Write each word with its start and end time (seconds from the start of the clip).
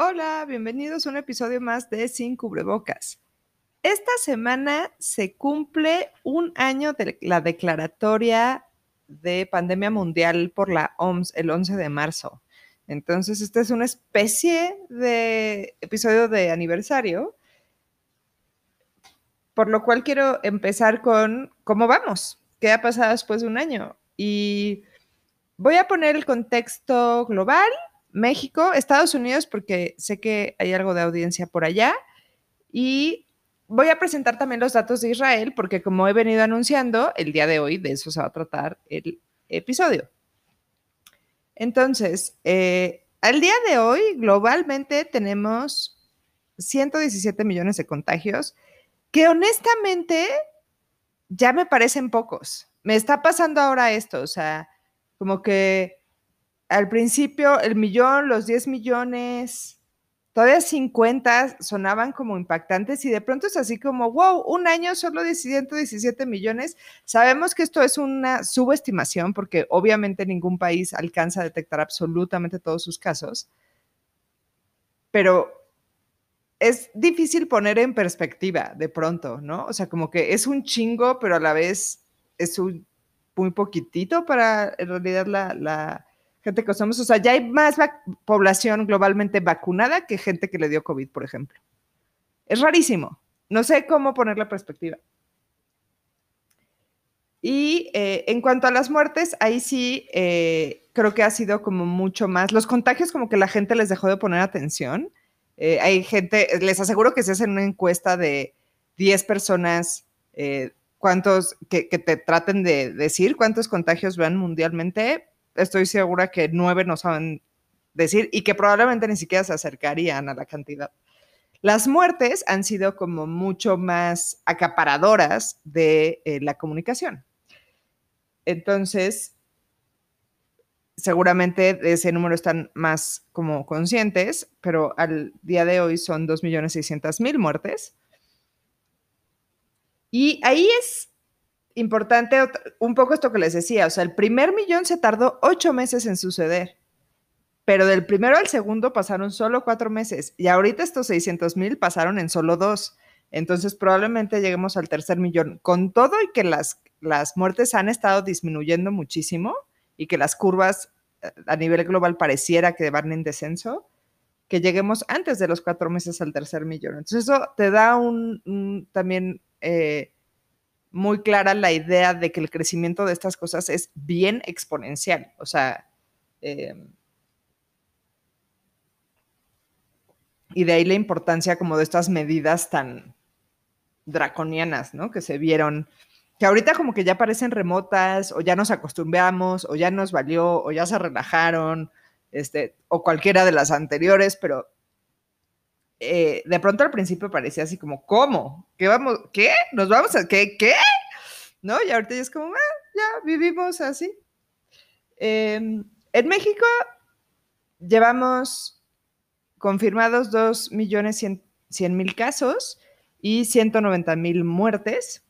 Hola, 0.00 0.44
bienvenidos 0.46 1.04
a 1.04 1.10
un 1.10 1.16
episodio 1.16 1.60
más 1.60 1.90
de 1.90 2.06
Sin 2.06 2.36
Cubrebocas. 2.36 3.20
Esta 3.82 4.12
semana 4.22 4.92
se 5.00 5.34
cumple 5.34 6.12
un 6.22 6.52
año 6.54 6.92
de 6.92 7.18
la 7.20 7.40
declaratoria 7.40 8.64
de 9.08 9.48
pandemia 9.50 9.90
mundial 9.90 10.52
por 10.54 10.70
la 10.70 10.94
OMS 10.98 11.32
el 11.34 11.50
11 11.50 11.74
de 11.74 11.88
marzo. 11.88 12.40
Entonces, 12.86 13.40
esta 13.40 13.60
es 13.60 13.70
una 13.70 13.86
especie 13.86 14.78
de 14.88 15.76
episodio 15.80 16.28
de 16.28 16.52
aniversario, 16.52 17.34
por 19.52 19.68
lo 19.68 19.82
cual 19.82 20.04
quiero 20.04 20.38
empezar 20.44 21.02
con 21.02 21.52
cómo 21.64 21.88
vamos, 21.88 22.40
qué 22.60 22.70
ha 22.70 22.80
pasado 22.80 23.10
después 23.10 23.40
de 23.40 23.48
un 23.48 23.58
año. 23.58 23.96
Y 24.16 24.84
voy 25.56 25.74
a 25.74 25.88
poner 25.88 26.14
el 26.14 26.24
contexto 26.24 27.26
global 27.26 27.68
México, 28.10 28.72
Estados 28.72 29.14
Unidos, 29.14 29.46
porque 29.46 29.94
sé 29.98 30.20
que 30.20 30.56
hay 30.58 30.72
algo 30.72 30.94
de 30.94 31.02
audiencia 31.02 31.46
por 31.46 31.64
allá. 31.64 31.94
Y 32.72 33.26
voy 33.66 33.88
a 33.88 33.98
presentar 33.98 34.38
también 34.38 34.60
los 34.60 34.72
datos 34.72 35.00
de 35.00 35.10
Israel, 35.10 35.52
porque 35.54 35.82
como 35.82 36.08
he 36.08 36.12
venido 36.12 36.42
anunciando, 36.42 37.12
el 37.16 37.32
día 37.32 37.46
de 37.46 37.60
hoy 37.60 37.78
de 37.78 37.92
eso 37.92 38.10
se 38.10 38.20
va 38.20 38.26
a 38.26 38.32
tratar 38.32 38.78
el 38.88 39.20
episodio. 39.48 40.08
Entonces, 41.54 42.38
eh, 42.44 43.04
al 43.20 43.40
día 43.40 43.54
de 43.68 43.78
hoy, 43.78 44.00
globalmente 44.16 45.04
tenemos 45.04 45.98
117 46.58 47.44
millones 47.44 47.76
de 47.76 47.86
contagios, 47.86 48.54
que 49.10 49.28
honestamente 49.28 50.28
ya 51.28 51.52
me 51.52 51.66
parecen 51.66 52.10
pocos. 52.10 52.68
Me 52.82 52.94
está 52.94 53.22
pasando 53.22 53.60
ahora 53.60 53.92
esto, 53.92 54.22
o 54.22 54.26
sea, 54.26 54.68
como 55.18 55.42
que 55.42 55.97
al 56.68 56.88
principio 56.88 57.60
el 57.60 57.76
millón, 57.76 58.28
los 58.28 58.46
10 58.46 58.68
millones, 58.68 59.80
todavía 60.32 60.60
50 60.60 61.60
sonaban 61.60 62.12
como 62.12 62.36
impactantes 62.36 63.04
y 63.04 63.10
de 63.10 63.20
pronto 63.20 63.46
es 63.46 63.56
así 63.56 63.78
como, 63.78 64.12
wow, 64.12 64.42
un 64.46 64.68
año 64.68 64.94
solo 64.94 65.24
de 65.24 65.34
117 65.34 66.26
millones. 66.26 66.76
Sabemos 67.04 67.54
que 67.54 67.62
esto 67.62 67.82
es 67.82 67.98
una 67.98 68.44
subestimación 68.44 69.34
porque 69.34 69.66
obviamente 69.70 70.26
ningún 70.26 70.58
país 70.58 70.94
alcanza 70.94 71.40
a 71.40 71.44
detectar 71.44 71.80
absolutamente 71.80 72.58
todos 72.58 72.84
sus 72.84 72.98
casos, 72.98 73.48
pero 75.10 75.50
es 76.60 76.90
difícil 76.94 77.48
poner 77.48 77.78
en 77.78 77.94
perspectiva 77.94 78.74
de 78.76 78.88
pronto, 78.88 79.40
¿no? 79.40 79.64
O 79.66 79.72
sea, 79.72 79.88
como 79.88 80.10
que 80.10 80.34
es 80.34 80.46
un 80.46 80.64
chingo, 80.64 81.18
pero 81.18 81.36
a 81.36 81.40
la 81.40 81.52
vez 81.52 82.04
es 82.36 82.58
un 82.58 82.86
muy 83.36 83.52
poquitito 83.52 84.26
para 84.26 84.74
en 84.78 84.88
realidad 84.88 85.26
la 85.26 86.07
gente 86.42 86.64
que 86.64 86.70
usamos, 86.70 86.98
o 87.00 87.04
sea, 87.04 87.16
ya 87.18 87.32
hay 87.32 87.48
más 87.48 87.76
población 88.24 88.86
globalmente 88.86 89.40
vacunada 89.40 90.06
que 90.06 90.18
gente 90.18 90.48
que 90.48 90.58
le 90.58 90.68
dio 90.68 90.82
COVID, 90.82 91.08
por 91.08 91.24
ejemplo. 91.24 91.58
Es 92.46 92.60
rarísimo. 92.60 93.20
No 93.48 93.64
sé 93.64 93.86
cómo 93.86 94.14
poner 94.14 94.38
la 94.38 94.48
perspectiva. 94.48 94.98
Y 97.40 97.90
eh, 97.94 98.24
en 98.28 98.40
cuanto 98.40 98.66
a 98.66 98.70
las 98.70 98.90
muertes, 98.90 99.36
ahí 99.40 99.60
sí 99.60 100.08
eh, 100.12 100.82
creo 100.92 101.14
que 101.14 101.22
ha 101.22 101.30
sido 101.30 101.62
como 101.62 101.86
mucho 101.86 102.26
más. 102.26 102.52
Los 102.52 102.66
contagios 102.66 103.12
como 103.12 103.28
que 103.28 103.36
la 103.36 103.48
gente 103.48 103.76
les 103.76 103.88
dejó 103.88 104.08
de 104.08 104.16
poner 104.16 104.40
atención. 104.40 105.10
Eh, 105.56 105.78
hay 105.80 106.02
gente, 106.02 106.48
les 106.60 106.80
aseguro 106.80 107.14
que 107.14 107.22
si 107.22 107.30
hacen 107.30 107.50
una 107.50 107.64
encuesta 107.64 108.16
de 108.16 108.54
10 108.96 109.24
personas, 109.24 110.04
cuántos, 110.98 111.56
que, 111.68 111.84
te 111.84 112.16
traten 112.16 112.62
de 112.62 112.92
decir 112.92 113.36
cuántos 113.36 113.66
contagios 113.66 114.16
vean 114.16 114.36
mundialmente, 114.36 115.27
estoy 115.58 115.86
segura 115.86 116.28
que 116.28 116.48
nueve 116.48 116.84
no 116.84 116.96
saben 116.96 117.42
decir 117.94 118.28
y 118.32 118.42
que 118.42 118.54
probablemente 118.54 119.08
ni 119.08 119.16
siquiera 119.16 119.44
se 119.44 119.52
acercarían 119.52 120.28
a 120.28 120.34
la 120.34 120.46
cantidad. 120.46 120.90
Las 121.60 121.88
muertes 121.88 122.44
han 122.46 122.62
sido 122.62 122.96
como 122.96 123.26
mucho 123.26 123.76
más 123.76 124.40
acaparadoras 124.44 125.60
de 125.64 126.22
eh, 126.24 126.38
la 126.40 126.54
comunicación. 126.54 127.24
Entonces, 128.44 129.34
seguramente 130.96 131.74
de 131.74 131.92
ese 131.92 132.12
número 132.12 132.34
están 132.34 132.70
más 132.74 133.26
como 133.32 133.66
conscientes, 133.66 134.50
pero 134.60 134.94
al 134.98 135.32
día 135.42 135.64
de 135.64 135.80
hoy 135.80 135.98
son 135.98 136.28
2.600.000 136.28 137.38
muertes. 137.38 137.94
Y 140.10 140.40
ahí 140.44 140.68
es 140.80 141.10
importante 141.78 142.36
un 142.78 142.94
poco 142.94 143.14
esto 143.14 143.32
que 143.32 143.38
les 143.38 143.52
decía, 143.52 143.86
o 143.86 143.90
sea, 143.90 144.02
el 144.02 144.14
primer 144.14 144.52
millón 144.52 144.84
se 144.84 144.96
tardó 144.96 145.38
ocho 145.42 145.72
meses 145.72 146.06
en 146.06 146.16
suceder, 146.16 146.76
pero 147.64 147.86
del 147.86 148.06
primero 148.06 148.36
al 148.36 148.46
segundo 148.46 148.92
pasaron 148.92 149.30
solo 149.30 149.64
cuatro 149.64 149.90
meses 149.90 150.34
y 150.36 150.48
ahorita 150.48 150.82
estos 150.82 151.06
600 151.08 151.56
mil 151.56 151.78
pasaron 151.78 152.18
en 152.18 152.28
solo 152.28 152.56
dos. 152.56 152.96
Entonces 153.30 153.74
probablemente 153.74 154.40
lleguemos 154.40 154.76
al 154.76 154.88
tercer 154.88 155.18
millón. 155.18 155.58
Con 155.62 155.92
todo 155.92 156.14
y 156.22 156.32
que 156.32 156.44
las, 156.44 156.80
las 157.00 157.36
muertes 157.36 157.74
han 157.74 157.88
estado 157.88 158.22
disminuyendo 158.22 158.90
muchísimo 158.90 159.54
y 159.96 160.06
que 160.06 160.16
las 160.16 160.34
curvas 160.34 160.92
eh, 161.22 161.30
a 161.46 161.56
nivel 161.56 161.84
global 161.84 162.16
pareciera 162.16 162.72
que 162.72 162.90
van 162.90 163.12
en 163.12 163.22
descenso, 163.22 163.86
que 164.48 164.62
lleguemos 164.62 165.04
antes 165.08 165.38
de 165.38 165.48
los 165.48 165.60
cuatro 165.60 165.90
meses 165.90 166.22
al 166.22 166.32
tercer 166.32 166.64
millón. 166.64 166.94
Entonces 166.94 167.24
eso 167.24 167.50
te 167.56 167.70
da 167.70 167.96
un, 167.96 168.88
también... 168.92 169.42
Eh, 169.60 170.12
muy 170.90 171.22
clara 171.22 171.54
la 171.54 171.72
idea 171.72 172.14
de 172.14 172.32
que 172.32 172.40
el 172.40 172.50
crecimiento 172.50 173.04
de 173.04 173.12
estas 173.12 173.36
cosas 173.36 173.68
es 173.68 173.90
bien 173.94 174.42
exponencial. 174.46 175.32
O 175.38 175.46
sea, 175.46 175.88
em, 176.40 176.88
y 180.54 180.64
de 180.64 180.72
ahí 180.72 180.84
la 180.84 180.94
importancia 180.94 181.56
como 181.56 181.76
de 181.76 181.82
estas 181.82 182.08
medidas 182.08 182.70
tan 182.70 183.14
draconianas, 184.06 184.94
¿no? 184.94 185.10
Que 185.10 185.20
se 185.20 185.38
vieron, 185.38 185.88
que 186.38 186.46
ahorita 186.46 186.74
como 186.74 186.94
que 186.94 187.04
ya 187.04 187.18
parecen 187.18 187.50
remotas, 187.50 188.32
o 188.32 188.40
ya 188.40 188.56
nos 188.56 188.70
acostumbramos, 188.70 189.66
o 189.68 189.76
ya 189.76 189.90
nos 189.90 190.12
valió, 190.12 190.62
o 190.62 190.72
ya 190.72 190.86
se 190.86 190.98
relajaron, 190.98 191.90
este, 192.32 192.76
o 192.88 193.02
cualquiera 193.02 193.44
de 193.44 193.52
las 193.52 193.70
anteriores, 193.70 194.36
pero 194.36 194.68
eh, 196.00 196.42
de 196.44 196.60
pronto 196.60 196.84
al 196.84 196.90
principio 196.90 197.30
parecía 197.30 197.64
así 197.64 197.76
como, 197.76 198.06
¿cómo? 198.06 198.68
¿Qué 198.76 198.86
vamos? 198.88 199.18
¿Qué? 199.32 199.52
¿Nos 199.72 199.88
vamos 199.88 200.14
a 200.14 200.28
qué? 200.28 200.56
¿Qué? 200.56 200.74
¿No? 201.62 201.76
Y 201.86 201.90
ahorita 201.90 202.14
ya 202.14 202.22
es 202.22 202.30
como, 202.30 202.54
ah, 202.54 202.74
ya 202.94 203.24
vivimos 203.24 203.80
así. 203.80 204.16
Em, 205.16 205.84
en 206.12 206.28
México 206.28 206.66
llevamos 207.80 208.80
confirmados 209.58 210.30
2.100.000 210.32 212.14
casos 212.14 212.78
y 213.20 213.42
190.000 213.42 214.44
muertes, 214.44 215.24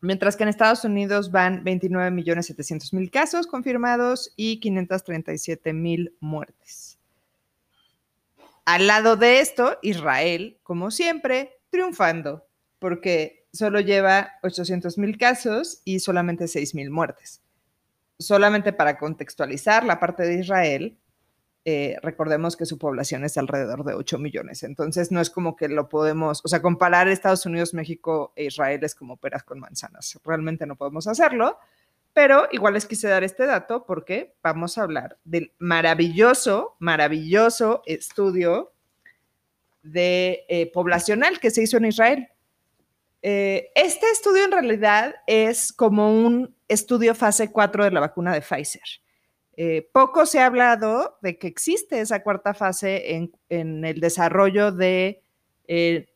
mientras 0.00 0.36
que 0.36 0.44
en 0.44 0.48
Estados 0.48 0.84
Unidos 0.84 1.32
van 1.32 1.64
29.700.000 1.64 3.10
casos 3.10 3.48
confirmados 3.48 4.32
y 4.36 4.60
537.000 4.60 6.12
muertes. 6.20 6.95
Al 8.66 8.88
lado 8.88 9.16
de 9.16 9.38
esto, 9.38 9.78
Israel, 9.80 10.58
como 10.64 10.90
siempre, 10.90 11.60
triunfando, 11.70 12.48
porque 12.80 13.46
solo 13.52 13.78
lleva 13.78 14.32
800 14.42 14.98
mil 14.98 15.16
casos 15.18 15.82
y 15.84 16.00
solamente 16.00 16.48
6 16.48 16.74
mil 16.74 16.90
muertes. 16.90 17.42
Solamente 18.18 18.72
para 18.72 18.98
contextualizar 18.98 19.84
la 19.84 20.00
parte 20.00 20.24
de 20.24 20.40
Israel, 20.40 20.98
eh, 21.64 21.96
recordemos 22.02 22.56
que 22.56 22.66
su 22.66 22.76
población 22.76 23.24
es 23.24 23.38
alrededor 23.38 23.84
de 23.84 23.94
8 23.94 24.18
millones. 24.18 24.64
Entonces, 24.64 25.12
no 25.12 25.20
es 25.20 25.30
como 25.30 25.54
que 25.54 25.68
lo 25.68 25.88
podemos, 25.88 26.40
o 26.44 26.48
sea, 26.48 26.60
comparar 26.60 27.06
Estados 27.06 27.46
Unidos, 27.46 27.72
México 27.72 28.32
e 28.34 28.46
Israel 28.46 28.80
es 28.82 28.96
como 28.96 29.16
peras 29.16 29.44
con 29.44 29.60
manzanas. 29.60 30.18
Realmente 30.24 30.66
no 30.66 30.74
podemos 30.74 31.06
hacerlo, 31.06 31.58
pero 32.16 32.48
igual 32.50 32.72
les 32.72 32.86
quise 32.86 33.08
dar 33.08 33.24
este 33.24 33.44
dato 33.44 33.84
porque 33.84 34.36
vamos 34.42 34.78
a 34.78 34.84
hablar 34.84 35.18
del 35.24 35.52
maravilloso, 35.58 36.74
maravilloso 36.78 37.82
estudio 37.84 38.72
de 39.82 40.46
eh, 40.48 40.72
poblacional 40.72 41.38
que 41.40 41.50
se 41.50 41.62
hizo 41.62 41.76
en 41.76 41.84
Israel. 41.84 42.28
Eh, 43.20 43.70
este 43.74 44.10
estudio 44.10 44.46
en 44.46 44.52
realidad 44.52 45.16
es 45.26 45.74
como 45.74 46.10
un 46.10 46.56
estudio 46.68 47.14
fase 47.14 47.52
4 47.52 47.84
de 47.84 47.90
la 47.90 48.00
vacuna 48.00 48.32
de 48.32 48.40
Pfizer. 48.40 48.80
Eh, 49.58 49.86
poco 49.92 50.24
se 50.24 50.40
ha 50.40 50.46
hablado 50.46 51.18
de 51.20 51.36
que 51.36 51.48
existe 51.48 52.00
esa 52.00 52.22
cuarta 52.22 52.54
fase 52.54 53.14
en, 53.14 53.30
en 53.50 53.84
el 53.84 54.00
desarrollo 54.00 54.72
de 54.72 55.22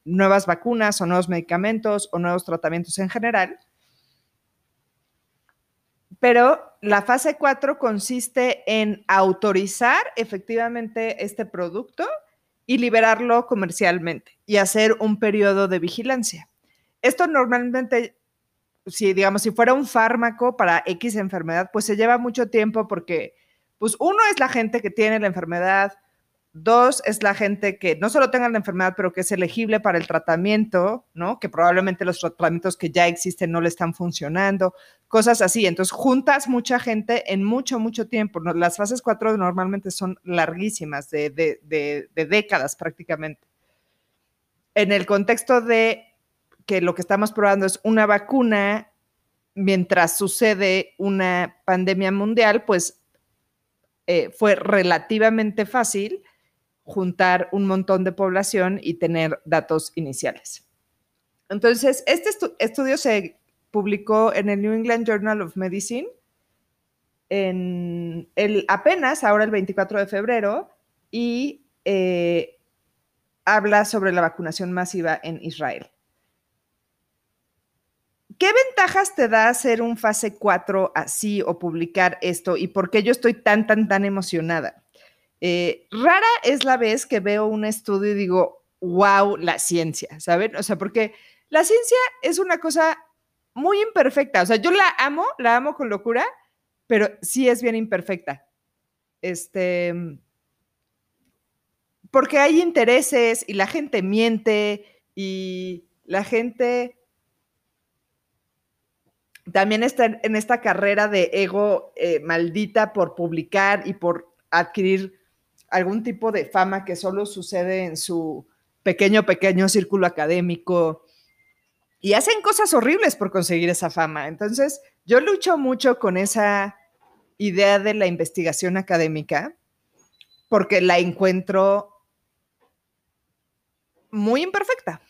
nuevas 0.06 0.47
vacunas 0.47 0.99
o 1.02 1.06
nuevos 1.06 1.29
medicamentos 1.29 2.08
o 2.11 2.19
nuevos 2.19 2.47
tratamientos 2.47 2.97
en 2.97 3.11
general 3.11 3.58
pero 6.19 6.75
la 6.81 7.03
fase 7.03 7.37
4 7.37 7.79
consiste 7.79 8.62
en 8.67 9.05
autorizar 9.07 10.03
efectivamente 10.17 11.25
este 11.25 11.47
producto 11.47 12.09
y 12.67 12.79
liberarlo 12.79 13.47
comercialmente 13.47 14.39
y 14.47 14.57
hacer 14.57 14.97
un 15.01 15.19
periodo 15.19 15.69
de 15.69 15.79
vigilancia. 15.79 16.49
Esto 17.03 17.27
normalmente, 17.27 18.17
si 18.87 19.12
digamos, 19.12 19.43
si 19.43 19.51
fuera 19.51 19.73
un 19.73 19.87
fármaco 19.87 20.57
para 20.57 20.83
X 20.87 21.17
enfermedad, 21.17 21.71
pues 21.73 21.85
se 21.85 21.97
lleva 21.97 22.19
mucho 22.19 22.51
tiempo 22.51 22.89
porque, 22.89 23.35
pues 23.79 23.97
uno 23.99 24.19
es 24.31 24.39
la 24.39 24.49
gente 24.49 24.81
que 24.81 24.91
tiene 24.91 25.21
la 25.21 25.27
enfermedad, 25.27 25.95
Dos 26.52 27.00
es 27.06 27.23
la 27.23 27.35
gente 27.35 27.79
que 27.79 27.94
no 27.94 28.11
solo 28.11 28.31
tenga 28.31 28.49
la 28.49 28.58
enfermedad, 28.58 28.94
pero 28.97 29.12
que 29.12 29.20
es 29.20 29.31
elegible 29.31 29.79
para 29.79 29.99
el 29.99 30.08
tratamiento, 30.08 31.06
¿no? 31.14 31.38
Que 31.38 31.49
probablemente 31.49 32.05
los 32.05 32.19
tratamientos 32.19 32.76
que 32.76 32.91
ya 32.91 33.06
existen 33.06 33.52
no 33.52 33.61
le 33.61 33.69
están 33.69 33.94
funcionando, 33.94 34.75
cosas 35.06 35.43
así. 35.43 35.67
Entonces, 35.67 35.93
juntas 35.93 36.49
mucha 36.49 36.81
gente 36.81 37.32
en 37.32 37.44
mucho, 37.44 37.79
mucho 37.79 38.08
tiempo. 38.08 38.41
Las 38.41 38.76
fases 38.76 39.00
4 39.00 39.37
normalmente 39.37 39.93
son 39.93 40.19
larguísimas, 40.25 41.08
de, 41.11 41.31
de 41.31 42.26
décadas 42.26 42.75
prácticamente. 42.75 43.47
En 44.75 44.91
el 44.91 45.06
contexto 45.06 45.61
de 45.61 46.05
que 46.67 46.81
lo 46.81 46.94
que 46.94 47.02
estamos 47.02 47.31
probando 47.31 47.67
es 47.67 47.79
una 47.85 48.06
vacuna 48.06 48.91
mientras 49.55 50.17
sucede 50.17 50.94
una 50.99 51.56
pandemia 51.64 52.11
mundial, 52.11 52.64
pues 52.64 53.00
eh, 54.06 54.31
fue 54.31 54.56
relativamente 54.56 55.67
fácil 55.67 56.25
juntar 56.90 57.48
un 57.52 57.66
montón 57.66 58.04
de 58.04 58.12
población 58.12 58.81
y 58.82 58.94
tener 58.94 59.40
datos 59.44 59.92
iniciales. 59.94 60.69
Entonces, 61.48 62.04
este 62.06 62.31
estudio 62.58 62.96
se 62.96 63.40
publicó 63.70 64.34
en 64.34 64.48
el 64.48 64.60
New 64.60 64.72
England 64.72 65.06
Journal 65.06 65.40
of 65.42 65.56
Medicine 65.56 66.08
en 67.31 68.28
el, 68.34 68.64
apenas, 68.69 69.25
ahora 69.25 69.44
el 69.44 69.50
24 69.50 70.00
de 70.00 70.06
febrero, 70.06 70.69
y 71.10 71.64
eh, 71.84 72.58
habla 73.44 73.84
sobre 73.84 74.12
la 74.12 74.20
vacunación 74.20 74.72
masiva 74.72 75.19
en 75.22 75.38
Israel. 75.42 75.90
¿Qué 78.37 78.50
ventajas 78.52 79.14
te 79.14 79.28
da 79.28 79.48
hacer 79.48 79.82
un 79.82 79.96
fase 79.96 80.37
4 80.37 80.92
así 80.94 81.42
o 81.42 81.58
publicar 81.58 82.19
esto 82.22 82.56
y 82.56 82.69
por 82.69 82.90
qué 82.90 83.02
yo 83.02 83.12
estoy 83.12 83.34
tan, 83.34 83.66
tan, 83.66 83.87
tan 83.87 84.04
emocionada? 84.04 84.80
Eh, 85.40 85.87
rara 85.90 86.26
es 86.42 86.64
la 86.64 86.76
vez 86.76 87.06
que 87.06 87.20
veo 87.20 87.46
un 87.46 87.64
estudio 87.64 88.12
y 88.12 88.14
digo, 88.14 88.64
wow, 88.81 89.37
la 89.37 89.58
ciencia, 89.58 90.20
¿saben? 90.20 90.56
O 90.56 90.62
sea, 90.62 90.76
porque 90.76 91.14
la 91.48 91.64
ciencia 91.64 91.98
es 92.22 92.38
una 92.38 92.58
cosa 92.58 92.98
muy 93.54 93.81
imperfecta. 93.81 94.42
O 94.42 94.46
sea, 94.46 94.56
yo 94.56 94.70
la 94.70 94.94
amo, 94.98 95.26
la 95.38 95.56
amo 95.56 95.75
con 95.75 95.88
locura, 95.88 96.25
pero 96.87 97.08
sí 97.22 97.48
es 97.48 97.62
bien 97.62 97.76
imperfecta. 97.76 98.46
Este, 99.22 99.94
porque 102.10 102.38
hay 102.38 102.60
intereses 102.60 103.44
y 103.46 103.54
la 103.54 103.66
gente 103.66 104.02
miente 104.02 105.02
y 105.14 105.84
la 106.04 106.25
gente 106.25 106.96
también 109.52 109.82
está 109.82 110.20
en 110.22 110.37
esta 110.37 110.60
carrera 110.60 111.08
de 111.08 111.31
ego 111.32 111.92
eh, 111.96 112.20
maldita 112.20 112.92
por 112.92 113.14
publicar 113.14 113.82
y 113.87 113.94
por 113.94 114.32
adquirir 114.50 115.19
algún 115.70 116.02
tipo 116.02 116.32
de 116.32 116.44
fama 116.44 116.84
que 116.84 116.96
solo 116.96 117.26
sucede 117.26 117.84
en 117.84 117.96
su 117.96 118.46
pequeño, 118.82 119.25
pequeño 119.25 119.69
círculo 119.69 120.06
académico. 120.06 121.05
Y 122.00 122.14
hacen 122.14 122.43
cosas 122.43 122.72
horribles 122.75 123.17
por 123.17 123.31
conseguir 123.31 123.69
esa 123.69 123.90
fama. 123.90 124.28
Entonces, 124.28 124.81
yo 125.05 125.20
lucho 125.20 125.58
mucho 125.58 125.99
con 125.99 126.17
esa 126.17 126.76
idea 127.38 127.78
de 127.78 127.94
la 127.94 128.06
investigación 128.06 128.76
académica 128.76 129.55
porque 130.49 130.81
la 130.81 130.99
encuentro 130.99 131.90
muy 134.11 134.43
imperfecta. 134.43 135.00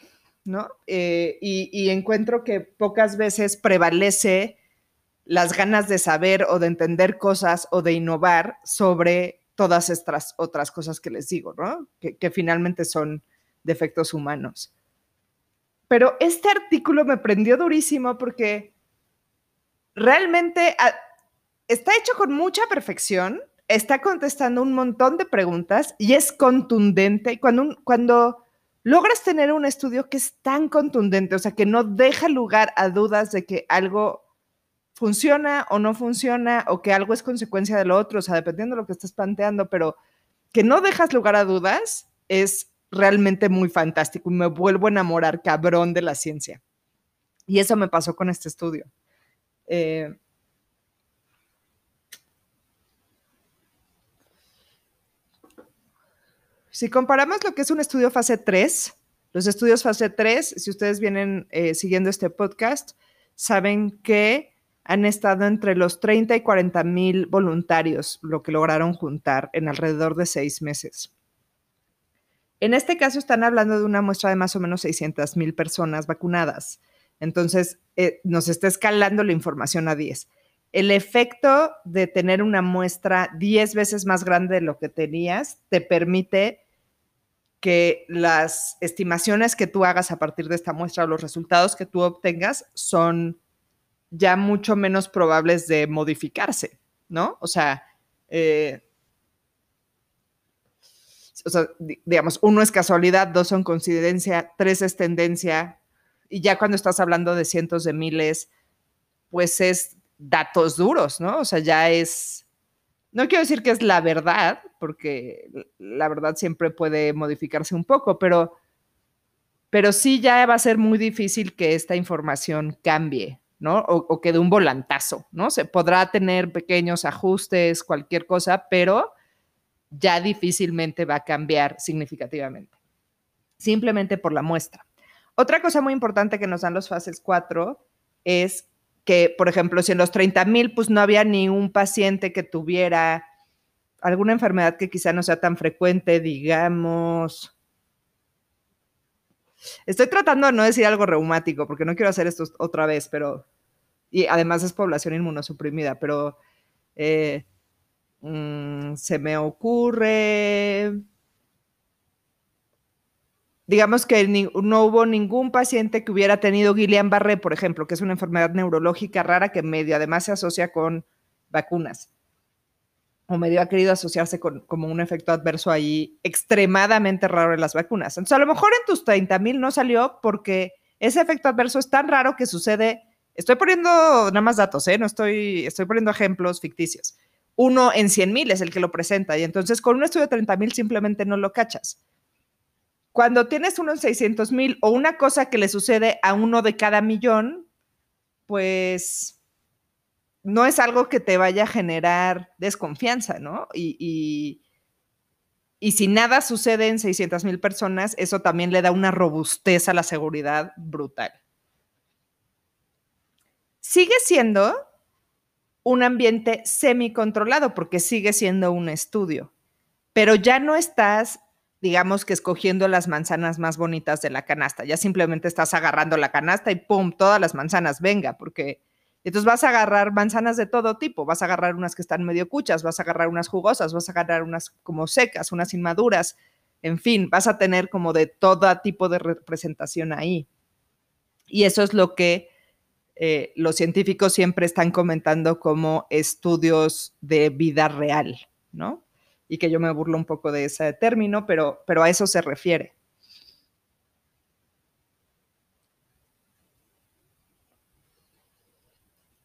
¿no? 0.45 0.69
Eh, 0.87 1.39
y, 1.41 1.91
encuentro 1.91 2.45
que 2.45 2.61
pocas 2.61 3.17
veces 3.17 3.57
prevalece 3.57 4.59
las 5.25 5.57
ganas 5.57 5.89
de 5.89 5.99
saber 5.99 6.45
o 6.45 6.59
de 6.59 6.67
entender 6.67 7.19
cosas 7.19 7.69
o 7.71 7.83
de 7.83 7.93
innovar 7.93 8.59
sobre 8.65 9.40
todas 9.61 9.91
estas 9.91 10.33
otras 10.39 10.71
cosas 10.71 11.01
que 11.01 11.11
les 11.11 11.29
digo, 11.29 11.53
¿no? 11.53 11.87
Que, 12.01 12.31
finalmente 12.31 12.87
son 12.87 13.23
defectos 13.63 14.15
humanos. 14.15 14.73
Pero 15.87 16.17
este 16.19 16.49
artículo 16.49 17.05
me 17.05 17.19
prendió 17.19 17.59
durísimo 17.59 18.17
porque 18.17 18.73
realmente 19.95 20.75
ah, 20.79 20.95
está 21.69 21.93
hecho 21.95 22.15
con 22.17 22.33
mucha 22.33 22.63
perfección, 22.71 23.43
está 23.69 24.01
contestando 24.01 24.63
un 24.63 24.73
montón 24.73 25.19
de 25.19 25.27
preguntas 25.27 25.95
y 25.99 26.15
es 26.15 26.33
contundente. 26.33 27.39
Cuando, 27.39 27.77
cuando 27.85 28.47
logras 28.83 29.23
tener 29.23 29.53
un 29.53 29.67
estudio 29.67 30.09
que 30.09 30.17
es 30.17 30.41
tan 30.41 30.71
contundente, 30.71 31.35
o 31.35 31.39
sea, 31.39 31.53
que 31.53 31.67
no 31.67 31.85
deja 31.85 32.31
lugar 32.31 32.73
a 32.77 32.89
dudas 32.89 33.31
de 33.31 33.45
que 33.45 33.67
algo 33.69 34.25
funciona 35.01 35.67
o 35.71 35.79
no 35.79 35.95
funciona 35.95 36.63
o 36.69 36.83
que 36.83 36.93
algo 36.93 37.15
es 37.15 37.23
consecuencia 37.23 37.79
de 37.79 37.87
lo 37.87 37.97
otro, 37.97 38.19
o 38.19 38.23
sea, 38.23 38.35
dependiendo 38.35 38.77
de 38.77 38.83
lo 38.83 38.87
que 38.87 38.93
estás 38.93 39.13
planteando, 39.13 39.71
pero 39.71 39.97
que 40.53 40.63
no 40.63 40.83
dejas 40.83 41.15
lugar 41.15 41.37
a 41.37 41.45
dudas 41.45 42.11
es 42.29 42.71
realmente 42.91 43.49
muy 43.49 43.71
fantástico 43.71 44.31
y 44.31 44.35
me 44.35 44.47
vuelvo 44.47 44.89
a 44.89 44.91
enamorar 44.91 45.41
cabrón 45.41 45.95
de 45.95 46.03
la 46.03 46.15
ciencia. 46.15 46.61
Y 47.47 47.61
eso 47.61 47.77
me 47.77 47.89
pasó 47.89 48.15
con 48.15 48.29
este 48.29 48.51
estudio. 48.51 48.85
Eh, 49.69 50.15
Si 56.71 56.89
comparamos 56.89 57.43
lo 57.43 57.55
que 57.55 57.63
es 57.63 57.71
un 57.71 57.81
estudio 57.81 58.11
fase 58.11 58.39
3, 58.39 58.95
los 59.33 59.47
estudios 59.47 59.83
fase 59.83 60.09
3, 60.09 60.55
si 60.57 60.71
ustedes 60.71 61.01
vienen 61.01 61.47
eh, 61.51 61.75
siguiendo 61.75 62.09
este 62.11 62.31
podcast, 62.31 62.93
saben 63.35 63.99
que 64.03 64.55
han 64.91 65.05
estado 65.05 65.47
entre 65.47 65.77
los 65.77 66.01
30 66.01 66.35
y 66.35 66.41
40 66.41 66.83
mil 66.83 67.27
voluntarios, 67.27 68.19
lo 68.23 68.43
que 68.43 68.51
lograron 68.51 68.93
juntar 68.93 69.49
en 69.53 69.69
alrededor 69.69 70.17
de 70.17 70.27
seis 70.27 70.63
meses. 70.63 71.15
En 72.59 72.75
este 72.75 72.97
caso 72.97 73.21
están 73.21 73.45
hablando 73.45 73.79
de 73.79 73.85
una 73.85 74.03
muestra 74.03 74.31
de 74.31 74.37
más 74.37 74.57
o 74.57 74.61
menos 74.61 74.81
600 74.81 75.37
mil 75.37 75.55
personas 75.55 76.09
vacunadas. 76.09 76.81
Entonces, 77.21 77.79
eh, 77.95 78.21
nos 78.25 78.49
está 78.49 78.67
escalando 78.67 79.23
la 79.23 79.31
información 79.31 79.87
a 79.87 79.95
10. 79.95 80.29
El 80.73 80.91
efecto 80.91 81.71
de 81.85 82.09
tener 82.09 82.43
una 82.43 82.61
muestra 82.61 83.31
10 83.39 83.77
veces 83.77 84.07
más 84.07 84.25
grande 84.25 84.57
de 84.57 84.63
lo 84.63 84.77
que 84.81 84.89
tenías 84.89 85.61
te 85.69 85.81
permite 85.81 86.67
que 87.61 88.07
las 88.09 88.77
estimaciones 88.81 89.55
que 89.55 89.69
tú 89.69 89.85
hagas 89.85 90.11
a 90.11 90.19
partir 90.19 90.49
de 90.49 90.57
esta 90.57 90.73
muestra 90.73 91.05
o 91.05 91.07
los 91.07 91.23
resultados 91.23 91.77
que 91.77 91.87
tú 91.87 92.01
obtengas 92.01 92.65
son 92.75 93.39
ya 94.11 94.37
mucho 94.37 94.77
menos 94.77 95.09
probables 95.09 95.67
de 95.67 95.87
modificarse, 95.87 96.79
¿no? 97.09 97.39
O 97.41 97.47
sea, 97.47 97.85
eh, 98.29 98.83
digamos, 102.05 102.39
uno 102.43 102.61
es 102.61 102.71
casualidad, 102.71 103.29
dos 103.29 103.49
son 103.49 103.63
coincidencia, 103.63 104.53
tres 104.59 104.83
es 104.83 104.97
tendencia, 104.97 105.81
y 106.29 106.41
ya 106.41 106.59
cuando 106.59 106.77
estás 106.77 107.01
hablando 107.01 107.35
de 107.35 107.45
cientos 107.45 107.85
de 107.85 107.93
miles, 107.93 108.51
pues 109.31 109.61
es 109.61 109.97
datos 110.19 110.77
duros, 110.77 111.21
¿no? 111.21 111.39
O 111.39 111.45
sea, 111.45 111.61
ya 111.61 111.91
es 111.91 112.47
no 113.13 113.27
quiero 113.27 113.43
decir 113.43 113.63
que 113.63 113.71
es 113.71 113.83
la 113.83 114.01
verdad, 114.01 114.61
porque 114.79 115.51
la 115.79 116.09
verdad 116.09 116.37
siempre 116.37 116.71
puede 116.71 117.13
modificarse 117.13 117.75
un 117.75 117.85
poco, 117.85 118.19
pero, 118.19 118.57
pero 119.69 119.93
sí 119.93 120.21
ya 120.21 120.47
va 120.47 120.55
a 120.55 120.59
ser 120.59 120.79
muy 120.79 120.97
difícil 120.99 121.57
que 121.57 121.75
esta 121.75 121.97
información 121.97 122.79
cambie, 122.85 123.40
¿no? 123.61 123.79
O, 123.79 124.21
que 124.21 124.33
de 124.33 124.39
un 124.39 124.51
volantazo, 124.51 125.27
¿no? 125.31 125.51
Se 125.51 125.67
podrá 125.67 126.11
tener 126.11 126.51
pequeños 126.51 127.05
ajustes, 127.05 127.85
cualquier 127.85 128.27
cosa, 128.27 128.67
pero 128.71 129.13
ya 129.91 130.21
difícilmente 130.21 131.05
va 131.05 131.17
a 131.17 131.25
cambiar 131.25 131.77
significativamente, 131.79 132.77
simplemente 133.59 134.17
por 134.17 134.33
la 134.33 134.43
muestra. 134.43 134.87
Otra 135.35 135.61
cosa 135.61 135.81
muy 135.81 135.93
importante 135.93 136.39
que 136.39 136.47
nos 136.47 136.63
dan 136.63 136.75
los 136.75 136.89
fases 136.89 137.21
4 137.21 137.79
es 138.25 138.69
que, 139.05 139.35
por 139.37 139.49
ejemplo, 139.49 139.83
si 139.83 139.93
en 139.93 139.99
los 139.99 140.11
30 140.11 140.45
mil, 140.47 140.75
pues 140.75 140.89
no 140.89 141.01
había 141.01 141.25
ni 141.25 141.49
un 141.49 141.71
paciente 141.71 142.33
que 142.33 142.43
tuviera 142.43 143.27
alguna 144.01 144.33
enfermedad 144.33 144.77
que 144.77 144.89
quizá 144.89 145.13
no 145.13 145.23
sea 145.23 145.41
tan 145.41 145.57
frecuente, 145.57 146.21
digamos. 146.21 147.60
Estoy 149.87 150.09
tratando 150.09 150.47
de 150.47 150.53
no 150.53 150.63
decir 150.63 150.87
algo 150.87 151.07
reumático, 151.07 151.67
porque 151.67 151.85
no 151.85 151.95
quiero 151.95 152.11
hacer 152.11 152.27
esto 152.27 152.45
otra 152.59 152.87
vez, 152.87 153.09
pero. 153.09 153.47
Y 154.11 154.27
además 154.27 154.63
es 154.63 154.73
población 154.73 155.15
inmunosuprimida, 155.15 155.99
pero 156.01 156.37
eh, 156.97 157.47
mm, 158.21 158.95
se 158.97 159.19
me 159.19 159.37
ocurre 159.37 161.01
digamos 163.71 164.05
que 164.05 164.27
no 164.27 164.85
hubo 164.85 165.07
ningún 165.07 165.53
paciente 165.53 166.05
que 166.05 166.11
hubiera 166.11 166.41
tenido 166.41 166.75
Guillain-Barré, 166.75 167.37
por 167.37 167.53
ejemplo, 167.53 167.87
que 167.87 167.95
es 167.95 168.01
una 168.01 168.15
enfermedad 168.15 168.51
neurológica 168.51 169.23
rara 169.23 169.51
que 169.53 169.63
medio 169.63 169.95
además 169.95 170.25
se 170.25 170.33
asocia 170.33 170.73
con 170.73 171.05
vacunas. 171.51 172.11
O 173.33 173.39
medio 173.39 173.61
ha 173.61 173.67
querido 173.67 173.93
asociarse 173.93 174.41
con 174.41 174.67
como 174.67 174.89
un 174.89 175.01
efecto 175.01 175.31
adverso 175.31 175.71
ahí 175.71 176.19
extremadamente 176.25 177.29
raro 177.29 177.55
en 177.55 177.61
las 177.61 177.75
vacunas. 177.75 178.19
Entonces, 178.19 178.35
a 178.35 178.41
lo 178.41 178.47
mejor 178.47 178.73
en 178.73 178.85
tus 178.87 179.05
30 179.05 179.39
mil 179.39 179.61
no 179.61 179.71
salió 179.71 180.19
porque 180.21 180.73
ese 180.99 181.21
efecto 181.21 181.49
adverso 181.49 181.79
es 181.79 181.89
tan 181.89 182.09
raro 182.09 182.35
que 182.37 182.45
sucede. 182.47 183.05
Estoy 183.37 183.55
poniendo 183.55 183.89
nada 183.89 184.41
más 184.41 184.57
datos, 184.57 184.89
¿eh? 184.89 184.99
No 184.99 185.07
estoy, 185.07 185.65
estoy 185.65 185.87
poniendo 185.87 186.11
ejemplos 186.11 186.61
ficticios. 186.61 187.17
uno 187.55 187.93
en 187.95 188.11
100 188.11 188.33
mil 188.33 188.51
es 188.51 188.63
el 188.63 188.73
que 188.73 188.81
lo 188.81 188.91
presenta. 188.91 189.39
Y 189.39 189.45
entonces 189.45 189.81
con 189.81 189.97
un 189.97 190.03
estudio 190.03 190.27
de 190.27 190.31
30 190.31 190.57
mil 190.57 190.73
simplemente 190.73 191.25
no 191.25 191.37
lo 191.37 191.53
cachas. 191.53 192.03
Cuando 193.13 193.47
tienes 193.47 193.79
uno 193.79 193.93
en 193.93 193.99
600 193.99 194.51
mil 194.51 194.77
o 194.83 194.91
una 194.91 195.17
cosa 195.17 195.51
que 195.51 195.59
le 195.59 195.69
sucede 195.69 196.19
a 196.25 196.35
uno 196.35 196.63
de 196.63 196.77
cada 196.77 197.01
millón, 197.01 197.69
pues 198.47 199.40
no 200.43 200.67
es 200.67 200.79
algo 200.79 201.09
que 201.09 201.21
te 201.21 201.37
vaya 201.37 201.65
a 201.65 201.69
generar 201.69 202.53
desconfianza, 202.59 203.39
¿no? 203.39 203.69
Y, 203.75 204.63
y, 205.81 205.93
si 205.93 206.09
nada 206.09 206.41
sucede 206.41 206.89
en 206.89 206.99
600 206.99 207.45
mil 207.45 207.61
personas, 207.61 208.15
eso 208.19 208.41
también 208.41 208.73
le 208.73 208.83
da 208.83 208.93
una 208.93 209.11
robustez 209.11 209.89
a 209.89 209.95
la 209.95 210.03
seguridad 210.03 210.73
brutal. 210.77 211.33
Sigue 213.81 214.15
siendo 214.25 214.75
un 215.83 216.03
ambiente 216.03 216.63
semi-controlado 216.65 217.75
porque 217.75 217.99
sigue 217.99 218.33
siendo 218.33 218.73
un 218.73 218.89
estudio, 218.89 219.53
pero 220.13 220.35
ya 220.35 220.59
no 220.61 220.77
estás, 220.77 221.41
digamos 221.81 222.27
que 222.27 222.35
escogiendo 222.35 222.87
las 222.89 223.09
manzanas 223.09 223.59
más 223.59 223.79
bonitas 223.79 224.21
de 224.21 224.31
la 224.31 224.45
canasta, 224.45 224.85
ya 224.85 224.99
simplemente 224.99 225.49
estás 225.49 225.73
agarrando 225.73 226.19
la 226.19 226.31
canasta 226.31 226.71
y 226.71 226.77
¡pum! 226.77 227.13
Todas 227.13 227.41
las 227.41 227.55
manzanas, 227.55 228.01
venga, 228.03 228.37
porque 228.37 228.83
entonces 229.25 229.45
vas 229.45 229.65
a 229.65 229.69
agarrar 229.69 230.13
manzanas 230.13 230.57
de 230.57 230.67
todo 230.67 230.97
tipo, 230.97 231.25
vas 231.25 231.43
a 231.43 231.45
agarrar 231.45 231.75
unas 231.75 231.95
que 231.95 232.03
están 232.03 232.25
medio 232.25 232.49
cuchas, 232.49 232.83
vas 232.83 232.99
a 232.99 233.03
agarrar 233.03 233.29
unas 233.29 233.49
jugosas, 233.49 233.93
vas 233.93 234.09
a 234.09 234.13
agarrar 234.13 234.43
unas 234.43 234.71
como 234.83 235.07
secas, 235.07 235.53
unas 235.53 235.75
inmaduras, 235.75 236.37
en 236.83 236.99
fin, 236.99 237.29
vas 237.29 237.47
a 237.47 237.59
tener 237.59 237.91
como 237.91 238.13
de 238.13 238.27
todo 238.27 238.75
tipo 238.83 239.09
de 239.09 239.19
representación 239.19 240.13
ahí. 240.13 240.47
Y 241.47 241.65
eso 241.65 241.83
es 241.83 241.93
lo 241.93 242.15
que 242.15 242.49
eh, 243.17 243.53
los 243.57 243.77
científicos 243.77 244.33
siempre 244.33 244.65
están 244.65 244.91
comentando 244.91 245.61
como 245.61 246.07
estudios 246.09 247.15
de 247.21 247.51
vida 247.51 247.89
real, 247.89 248.49
¿no? 248.73 249.05
Y 249.47 249.59
que 249.59 249.71
yo 249.71 249.81
me 249.81 249.93
burlo 249.93 250.17
un 250.17 250.25
poco 250.25 250.53
de 250.53 250.65
ese 250.65 250.93
término, 250.95 251.45
pero, 251.45 251.83
pero 251.87 252.03
a 252.03 252.09
eso 252.09 252.27
se 252.27 252.41
refiere. 252.41 252.95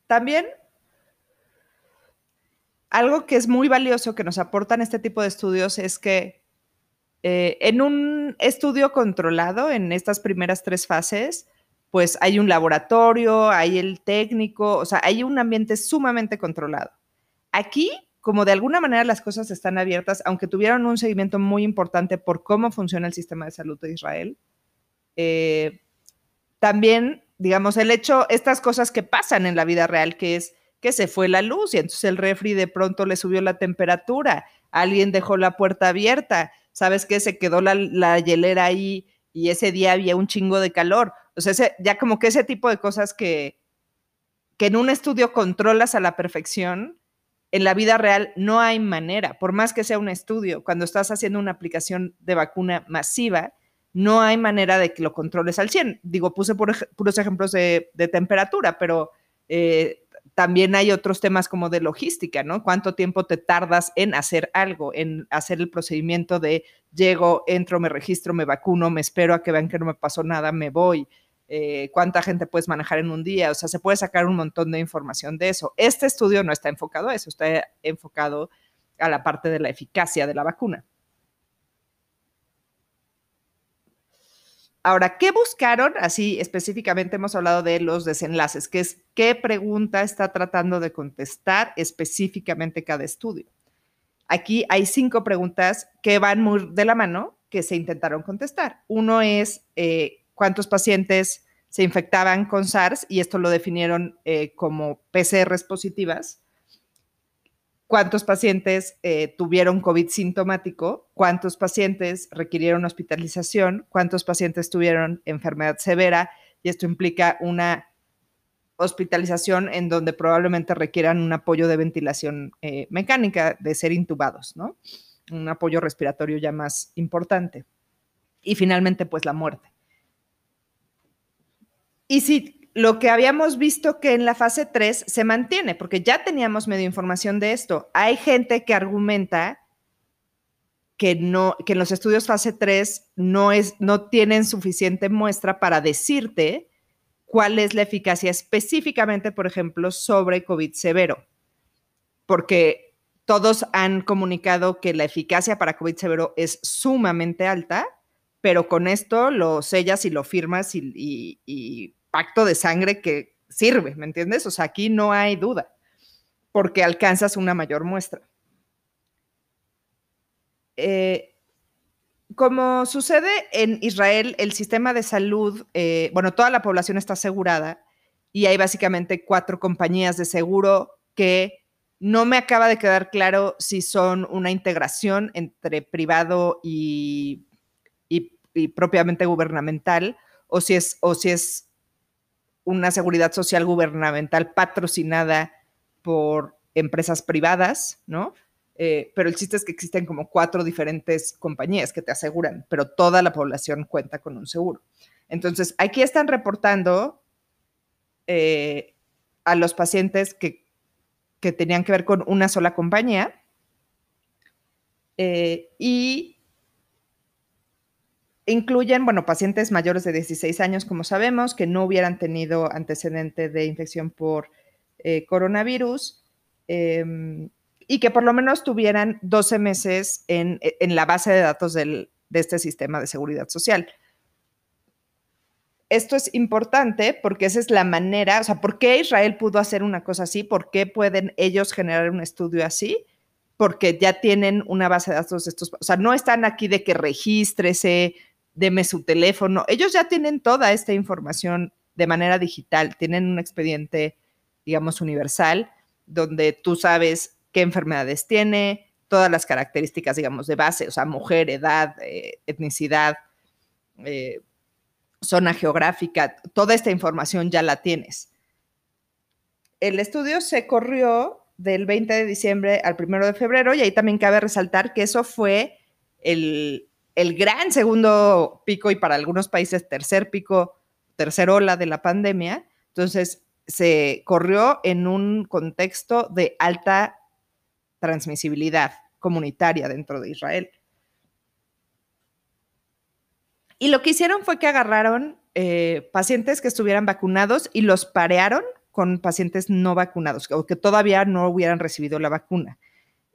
También 0.07 0.45
algo 2.89 3.25
que 3.25 3.35
es 3.35 3.47
muy 3.47 3.67
valioso 3.67 4.15
que 4.15 4.23
nos 4.23 4.37
aportan 4.37 4.81
este 4.81 4.99
tipo 4.99 5.21
de 5.21 5.27
estudios 5.27 5.79
es 5.79 5.99
que 5.99 6.45
eh, 7.23 7.57
en 7.59 7.81
un 7.81 8.35
estudio 8.39 8.91
controlado, 8.93 9.69
en 9.69 9.91
estas 9.91 10.21
primeras 10.21 10.63
tres 10.63 10.87
fases, 10.87 11.47
pues 11.89 12.17
hay 12.21 12.39
un 12.39 12.47
laboratorio, 12.47 13.49
hay 13.49 13.79
el 13.79 13.99
técnico, 13.99 14.77
o 14.77 14.85
sea, 14.85 15.01
hay 15.03 15.23
un 15.23 15.39
ambiente 15.39 15.75
sumamente 15.75 16.37
controlado. 16.37 16.91
Aquí, 17.51 17.91
como 18.21 18.45
de 18.45 18.53
alguna 18.53 18.79
manera 18.79 19.03
las 19.03 19.21
cosas 19.21 19.51
están 19.51 19.77
abiertas, 19.77 20.21
aunque 20.25 20.47
tuvieron 20.47 20.85
un 20.85 20.97
seguimiento 20.97 21.37
muy 21.37 21.63
importante 21.63 22.17
por 22.17 22.43
cómo 22.43 22.71
funciona 22.71 23.07
el 23.07 23.13
sistema 23.13 23.45
de 23.45 23.51
salud 23.51 23.79
de 23.79 23.91
Israel, 23.91 24.37
eh, 25.17 25.81
también 26.59 27.24
digamos, 27.37 27.77
el 27.77 27.91
hecho, 27.91 28.25
estas 28.29 28.61
cosas 28.61 28.91
que 28.91 29.03
pasan 29.03 29.45
en 29.45 29.55
la 29.55 29.65
vida 29.65 29.87
real, 29.87 30.17
que 30.17 30.35
es 30.35 30.53
que 30.79 30.91
se 30.91 31.07
fue 31.07 31.27
la 31.27 31.41
luz 31.41 31.73
y 31.73 31.77
entonces 31.77 32.03
el 32.03 32.17
refri 32.17 32.53
de 32.53 32.67
pronto 32.67 33.05
le 33.05 33.15
subió 33.15 33.41
la 33.41 33.57
temperatura, 33.57 34.45
alguien 34.71 35.11
dejó 35.11 35.35
la 35.35 35.57
puerta 35.57 35.89
abierta, 35.89 36.51
¿sabes 36.73 37.05
qué? 37.05 37.19
Se 37.19 37.39
quedó 37.39 37.61
la, 37.61 37.73
la 37.73 38.19
hielera 38.19 38.65
ahí 38.65 39.07
y 39.33 39.49
ese 39.49 39.71
día 39.71 39.93
había 39.93 40.15
un 40.15 40.27
chingo 40.27 40.59
de 40.59 40.71
calor. 40.71 41.13
O 41.35 41.41
sea, 41.41 41.75
ya 41.79 41.97
como 41.97 42.19
que 42.19 42.27
ese 42.27 42.43
tipo 42.43 42.69
de 42.69 42.77
cosas 42.77 43.13
que, 43.13 43.59
que 44.57 44.67
en 44.67 44.75
un 44.75 44.89
estudio 44.89 45.33
controlas 45.33 45.95
a 45.95 45.99
la 45.99 46.15
perfección, 46.15 46.99
en 47.51 47.63
la 47.63 47.73
vida 47.73 47.97
real 47.97 48.31
no 48.35 48.59
hay 48.59 48.79
manera, 48.79 49.39
por 49.39 49.53
más 49.53 49.73
que 49.73 49.83
sea 49.83 49.97
un 49.97 50.09
estudio, 50.09 50.63
cuando 50.63 50.85
estás 50.85 51.09
haciendo 51.11 51.39
una 51.39 51.51
aplicación 51.51 52.15
de 52.19 52.35
vacuna 52.35 52.85
masiva, 52.87 53.53
no 53.95 54.19
hay 54.19 54.35
manera 54.35 54.77
de 54.77 54.93
que 54.93 55.01
lo 55.01 55.13
controles 55.13 55.57
al 55.57 55.69
100. 55.69 56.01
Digo, 56.03 56.33
puse 56.33 56.53
puros 56.53 57.17
ejemplos 57.17 57.53
de, 57.53 57.89
temperatura, 58.11 58.77
pero 58.77 59.11
eh, 59.47 60.03
también 60.33 60.75
hay 60.75 60.91
otros 60.91 61.21
temas 61.21 61.47
como 61.47 61.69
de 61.69 61.79
logística, 61.79 62.43
¿no? 62.43 62.61
¿Cuánto 62.61 62.93
tiempo 62.93 63.25
te 63.25 63.37
tardas 63.37 63.93
en 63.95 64.13
hacer 64.13 64.51
algo, 64.53 64.93
en 64.93 65.27
hacer 65.29 65.61
el 65.61 65.69
procedimiento 65.69 66.41
de 66.41 66.65
llego, 66.93 67.45
entro, 67.47 67.79
me 67.79 67.87
registro, 67.87 68.33
me 68.33 68.43
vacuno, 68.43 68.89
me 68.89 68.99
espero 68.99 69.33
a 69.33 69.41
que 69.41 69.53
vean 69.53 69.69
que 69.69 69.79
no 69.79 69.85
me 69.85 69.93
pasó 69.93 70.23
nada, 70.23 70.51
me 70.51 70.71
voy? 70.71 71.07
Eh, 71.47 71.89
¿Cuánta 71.93 72.21
gente 72.21 72.47
puedes 72.47 72.67
manejar 72.67 72.99
en 72.99 73.11
un 73.11 73.23
día? 73.23 73.49
O 73.49 73.53
sea, 73.53 73.69
se 73.69 73.79
puede 73.79 73.95
sacar 73.95 74.25
un 74.25 74.35
montón 74.35 74.71
de 74.71 74.79
información 74.79 75.37
de 75.37 75.47
eso. 75.47 75.73
Este 75.77 76.05
estudio 76.05 76.43
no 76.43 76.51
está 76.51 76.67
enfocado 76.67 77.07
a 77.07 77.15
eso, 77.15 77.29
está 77.29 77.69
enfocado 77.81 78.49
a 78.99 79.07
la 79.07 79.23
parte 79.23 79.47
de 79.49 79.61
la 79.61 79.69
eficacia 79.69 80.27
de 80.27 80.33
la 80.33 80.43
vacuna. 80.43 80.83
Ahora, 84.85 85.17
¿qué 85.17 85.31
buscaron? 85.31 85.95
Así 85.99 86.39
específicamente 86.39 87.15
hemos 87.15 87.33
hablado 87.33 87.63
de 87.63 87.79
los 87.79 88.05
desenlaces, 88.05 88.67
que 88.67 88.81
es 88.81 89.01
qué 89.15 89.33
pregunta 89.33 90.03
está 90.03 90.31
tratando 90.31 90.79
de 90.79 90.91
contestar 90.91 91.73
específicamente 91.75 92.83
cada 92.83 93.03
estudio. 93.03 93.47
Aquí 94.27 94.63
hay 94.69 94.85
cinco 94.85 95.23
preguntas 95.23 95.87
que 96.03 96.19
van 96.19 96.39
muy 96.39 96.69
de 96.71 96.85
la 96.85 96.93
mano 96.93 97.39
que 97.49 97.63
se 97.63 97.75
intentaron 97.75 98.21
contestar. 98.21 98.83
Uno 98.87 99.23
es 99.23 99.65
eh, 99.75 100.27
cuántos 100.35 100.67
pacientes 100.67 101.47
se 101.67 101.81
infectaban 101.81 102.45
con 102.45 102.65
SARS 102.65 103.07
y 103.09 103.21
esto 103.21 103.39
lo 103.39 103.49
definieron 103.49 104.19
eh, 104.23 104.53
como 104.53 105.01
PCRs 105.09 105.63
positivas 105.63 106.43
cuántos 107.95 108.25
pacientes 108.25 108.99
eh, 109.03 109.33
tuvieron 109.37 109.79
COVID 109.79 110.09
sintomático, 110.09 111.09
cuántos 111.13 111.55
pacientes 111.55 112.27
requirieron 112.29 112.83
hospitalización, 112.83 113.85
cuántos 113.87 114.25
pacientes 114.25 114.69
tuvieron 114.69 115.21
enfermedad 115.23 115.77
severa, 115.77 116.29
y 116.61 116.67
esto 116.67 116.85
implica 116.85 117.37
una 117.39 117.87
hospitalización 118.75 119.73
en 119.73 119.87
donde 119.87 120.11
probablemente 120.11 120.75
requieran 120.75 121.19
un 121.19 121.31
apoyo 121.31 121.69
de 121.69 121.77
ventilación 121.77 122.51
eh, 122.61 122.87
mecánica, 122.89 123.55
de 123.61 123.73
ser 123.73 123.93
intubados, 123.93 124.57
¿no? 124.57 124.75
Un 125.31 125.47
apoyo 125.47 125.79
respiratorio 125.79 126.37
ya 126.37 126.51
más 126.51 126.91
importante. 126.95 127.63
Y 128.41 128.55
finalmente, 128.55 129.05
pues 129.05 129.23
la 129.23 129.31
muerte. 129.31 129.71
Y 132.09 132.19
si 132.19 132.54
lo 132.75 132.99
que 132.99 133.09
habíamos 133.09 133.57
visto 133.57 134.01
que 134.01 134.13
en 134.13 134.25
la 134.25 134.35
fase 134.35 134.65
3 134.65 135.05
se 135.07 135.23
mantiene, 135.23 135.75
porque 135.75 136.01
ya 136.01 136.25
teníamos 136.25 136.67
medio 136.67 136.85
información 136.85 137.39
de 137.39 137.53
esto. 137.53 137.89
Hay 137.93 138.17
gente 138.17 138.65
que 138.65 138.73
argumenta 138.73 139.61
que, 140.97 141.15
no, 141.15 141.55
que 141.65 141.71
en 141.71 141.79
los 141.79 141.93
estudios 141.93 142.27
fase 142.27 142.51
3 142.51 143.13
no, 143.15 143.53
es, 143.53 143.75
no 143.79 144.09
tienen 144.09 144.43
suficiente 144.43 145.07
muestra 145.07 145.61
para 145.61 145.79
decirte 145.79 146.69
cuál 147.23 147.59
es 147.59 147.73
la 147.73 147.81
eficacia 147.83 148.29
específicamente, 148.29 149.31
por 149.31 149.47
ejemplo, 149.47 149.89
sobre 149.89 150.43
COVID 150.43 150.73
severo. 150.73 151.25
Porque 152.25 152.93
todos 153.23 153.65
han 153.71 154.01
comunicado 154.01 154.81
que 154.81 154.93
la 154.93 155.05
eficacia 155.05 155.57
para 155.57 155.77
COVID 155.77 155.95
severo 155.95 156.33
es 156.35 156.59
sumamente 156.61 157.47
alta, 157.47 157.87
pero 158.41 158.67
con 158.67 158.89
esto 158.89 159.31
lo 159.31 159.61
sellas 159.61 160.03
y 160.03 160.09
lo 160.09 160.25
firmas 160.25 160.75
y 160.75 161.95
pacto 162.15 162.45
de 162.45 162.55
sangre 162.55 163.01
que 163.01 163.35
sirve, 163.49 163.93
¿me 163.95 164.05
entiendes? 164.05 164.45
O 164.45 164.51
sea, 164.51 164.63
aquí 164.63 164.89
no 164.89 165.11
hay 165.11 165.35
duda, 165.35 165.73
porque 166.53 166.81
alcanzas 166.81 167.35
una 167.35 167.53
mayor 167.53 167.83
muestra. 167.83 168.21
Eh, 170.77 171.35
como 172.33 172.85
sucede 172.85 173.29
en 173.51 173.79
Israel, 173.81 174.33
el 174.39 174.53
sistema 174.53 174.93
de 174.93 175.03
salud, 175.03 175.67
eh, 175.73 176.09
bueno, 176.13 176.33
toda 176.33 176.49
la 176.49 176.61
población 176.61 176.95
está 176.95 177.13
asegurada 177.13 177.83
y 178.31 178.45
hay 178.45 178.55
básicamente 178.55 179.25
cuatro 179.25 179.59
compañías 179.59 180.15
de 180.15 180.23
seguro 180.23 180.91
que 181.15 181.65
no 181.99 182.23
me 182.23 182.37
acaba 182.37 182.69
de 182.69 182.77
quedar 182.77 183.09
claro 183.09 183.57
si 183.59 183.81
son 183.81 184.25
una 184.31 184.51
integración 184.51 185.31
entre 185.33 185.81
privado 185.81 186.61
y, 186.63 187.45
y 188.07 188.69
propiamente 188.69 189.25
gubernamental 189.25 190.15
o 190.47 190.61
si 190.61 190.75
es, 190.75 190.97
o 191.01 191.13
si 191.13 191.31
es 191.31 191.65
una 192.65 192.91
seguridad 192.91 193.31
social 193.31 193.63
gubernamental 193.63 194.51
patrocinada 194.53 195.53
por 196.01 196.57
empresas 196.73 197.21
privadas, 197.21 198.01
¿no? 198.05 198.33
Eh, 198.77 199.13
pero 199.15 199.29
el 199.29 199.35
chiste 199.35 199.55
es 199.55 199.63
que 199.63 199.71
existen 199.71 200.05
como 200.05 200.29
cuatro 200.29 200.63
diferentes 200.63 201.31
compañías 201.31 201.93
que 201.93 202.01
te 202.01 202.11
aseguran, 202.11 202.65
pero 202.67 202.89
toda 202.89 203.21
la 203.21 203.31
población 203.31 203.85
cuenta 203.85 204.19
con 204.19 204.37
un 204.37 204.47
seguro. 204.47 204.81
Entonces, 205.29 205.73
aquí 205.77 206.01
están 206.01 206.27
reportando 206.27 207.21
eh, 208.27 208.93
a 209.45 209.55
los 209.55 209.73
pacientes 209.73 210.33
que, 210.33 210.65
que, 211.39 211.53
tenían 211.53 211.83
que 211.85 211.93
ver 211.93 212.03
con 212.03 212.23
una 212.27 212.49
sola 212.49 212.75
compañía 212.75 213.41
eh, 215.17 215.69
y 215.77 216.34
Incluyen, 218.45 219.05
bueno, 219.05 219.25
pacientes 219.25 219.71
mayores 219.71 220.03
de 220.03 220.13
16 220.13 220.59
años, 220.61 220.85
como 220.85 221.03
sabemos, 221.03 221.55
que 221.55 221.67
no 221.67 221.83
hubieran 221.83 222.19
tenido 222.19 222.71
antecedente 222.71 223.49
de 223.49 223.65
infección 223.65 224.11
por 224.11 224.49
eh, 224.99 225.25
coronavirus. 225.25 226.23
Em, 226.67 227.49
y 227.87 227.99
que 227.99 228.11
por 228.11 228.23
lo 228.23 228.33
menos 228.33 228.63
tuvieran 228.63 229.19
12 229.21 229.59
meses 229.59 230.25
en, 230.27 230.59
la 230.81 231.05
base 231.05 231.31
de 231.31 231.41
datos 231.41 231.73
de 231.73 232.09
este 232.31 232.59
sistema 232.59 232.99
de 232.99 233.07
seguridad 233.07 233.47
social. 233.49 233.87
Esto 235.89 236.15
es 236.15 236.33
importante 236.33 237.17
porque 237.21 237.45
esa 237.45 237.59
es 237.59 237.69
la 237.69 237.83
manera, 237.83 238.39
o 238.39 238.43
sea, 238.43 238.59
¿por 238.59 238.79
qué 238.79 238.99
Israel 238.99 239.37
pudo 239.37 239.59
hacer 239.59 239.83
una 239.83 240.03
cosa 240.03 240.23
así? 240.23 240.43
¿Por 240.43 240.71
qué 240.71 240.87
pueden 240.87 241.33
ellos 241.37 241.73
generar 241.73 242.09
un 242.09 242.21
estudio 242.21 242.65
así? 242.65 243.05
Porque 243.55 243.97
ya 244.01 244.19
tienen 244.19 244.63
una 244.65 244.87
base 244.87 245.11
de 245.11 245.17
datos 245.17 245.45
de 245.45 245.49
estos, 245.49 245.71
o 245.79 245.83
sea, 245.83 245.95
no 245.95 246.13
están 246.13 246.43
aquí 246.43 246.67
de 246.67 246.83
que 246.83 246.95
regístrese, 246.95 248.15
deme 248.55 248.83
su 248.83 249.03
teléfono, 249.03 249.65
ellos 249.67 249.93
ya 249.93 250.07
tienen 250.07 250.39
toda 250.39 250.71
esta 250.71 250.93
información 250.93 251.73
de 251.95 252.07
manera 252.07 252.39
digital, 252.39 252.97
tienen 252.97 253.27
un 253.27 253.39
expediente, 253.39 254.17
digamos, 254.65 255.01
universal, 255.01 255.71
donde 256.05 256.53
tú 256.53 256.75
sabes 256.75 257.37
qué 257.51 257.61
enfermedades 257.61 258.27
tiene, 258.27 258.91
todas 259.07 259.29
las 259.29 259.45
características, 259.45 260.15
digamos, 260.15 260.47
de 260.47 260.55
base, 260.55 260.87
o 260.87 260.91
sea, 260.91 261.05
mujer, 261.05 261.49
edad, 261.49 261.95
eh, 262.01 262.39
etnicidad, 262.47 263.15
eh, 264.03 264.39
zona 265.21 265.53
geográfica, 265.53 266.35
toda 266.53 266.73
esta 266.73 266.91
información 266.91 267.51
ya 267.51 267.61
la 267.61 267.77
tienes. 267.77 268.31
El 269.79 269.99
estudio 269.99 270.41
se 270.41 270.67
corrió 270.67 271.41
del 271.57 271.85
20 271.85 272.13
de 272.13 272.25
diciembre 272.25 272.81
al 272.83 272.95
1 272.97 273.25
de 273.25 273.33
febrero 273.33 273.73
y 273.73 273.81
ahí 273.81 273.91
también 273.91 274.17
cabe 274.17 274.39
resaltar 274.39 274.93
que 274.93 275.03
eso 275.03 275.23
fue 275.23 275.77
el, 276.19 276.89
el 277.15 277.35
gran 277.35 277.71
segundo 277.71 278.61
pico 278.65 278.91
y 278.91 278.95
para 278.95 279.15
algunos 279.15 279.47
países 279.47 279.87
tercer 279.87 280.29
pico, 280.29 280.81
tercer 281.15 281.49
ola 281.49 281.77
de 281.77 281.85
la 281.85 282.01
pandemia. 282.01 282.67
Entonces, 282.89 283.45
se 283.67 284.21
corrió 284.25 284.79
en 284.83 285.07
un 285.07 285.45
contexto 285.45 286.27
de 286.29 286.55
alta 286.59 287.17
transmisibilidad 287.99 288.93
comunitaria 289.19 289.87
dentro 289.87 290.19
de 290.19 290.29
Israel. 290.29 290.69
Y 293.79 293.89
lo 293.89 294.01
que 294.01 294.11
hicieron 294.11 294.43
fue 294.43 294.59
que 294.59 294.67
agarraron 294.67 295.37
eh, 295.55 296.09
pacientes 296.13 296.61
que 296.61 296.67
estuvieran 296.67 297.05
vacunados 297.05 297.69
y 297.73 297.81
los 297.81 298.05
parearon 298.05 298.63
con 298.91 299.19
pacientes 299.19 299.69
no 299.69 299.95
vacunados 299.95 300.49
o 300.51 300.65
que 300.65 300.75
todavía 300.75 301.25
no 301.25 301.49
hubieran 301.49 301.79
recibido 301.79 302.19
la 302.19 302.29
vacuna. 302.29 302.77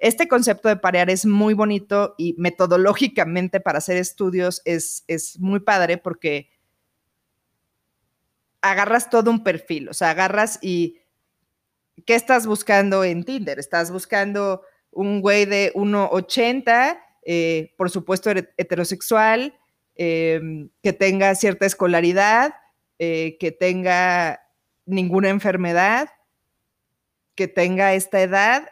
Este 0.01 0.29
concepto 0.29 0.71
de 0.71 0.77
parear 0.77 1.11
es 1.11 1.27
muy 1.27 1.53
bonito 1.53 2.15
y 2.17 2.35
metodológicamente 2.39 3.61
para 3.61 3.79
hacer 3.79 3.99
estudios 3.99 4.63
es, 4.65 5.05
es 5.09 5.39
muy 5.39 5.61
padre 5.61 5.99
porque 5.99 6.49
agarras 8.63 9.11
todo 9.11 9.31
un 9.31 9.45
perfil, 9.45 9.91
o 9.91 9.95
sea, 9.95 10.11
agarras 10.11 10.59
y 10.63 11.01
¿qué 12.07 12.15
estás 12.15 12.47
buscando 12.47 13.05
en 13.05 13.25
Tinder? 13.25 13.59
Estás 13.59 13.91
buscando 13.91 14.63
un 14.91 15.21
güey 15.21 15.45
de 15.45 15.71
1,80, 15.75 16.99
eh, 17.27 17.75
por 17.77 17.91
supuesto 17.91 18.31
heterosexual, 18.31 19.55
em, 19.97 20.71
que 20.83 20.95
tenga 20.95 21.35
cierta 21.35 21.67
escolaridad, 21.67 22.55
eh, 22.99 23.37
que 23.39 23.53
tenga 23.53 24.41
ninguna 24.87 25.29
enfermedad, 25.29 26.09
que 27.35 27.49
tenga 27.49 27.93
esta 27.93 28.23
edad 28.23 28.67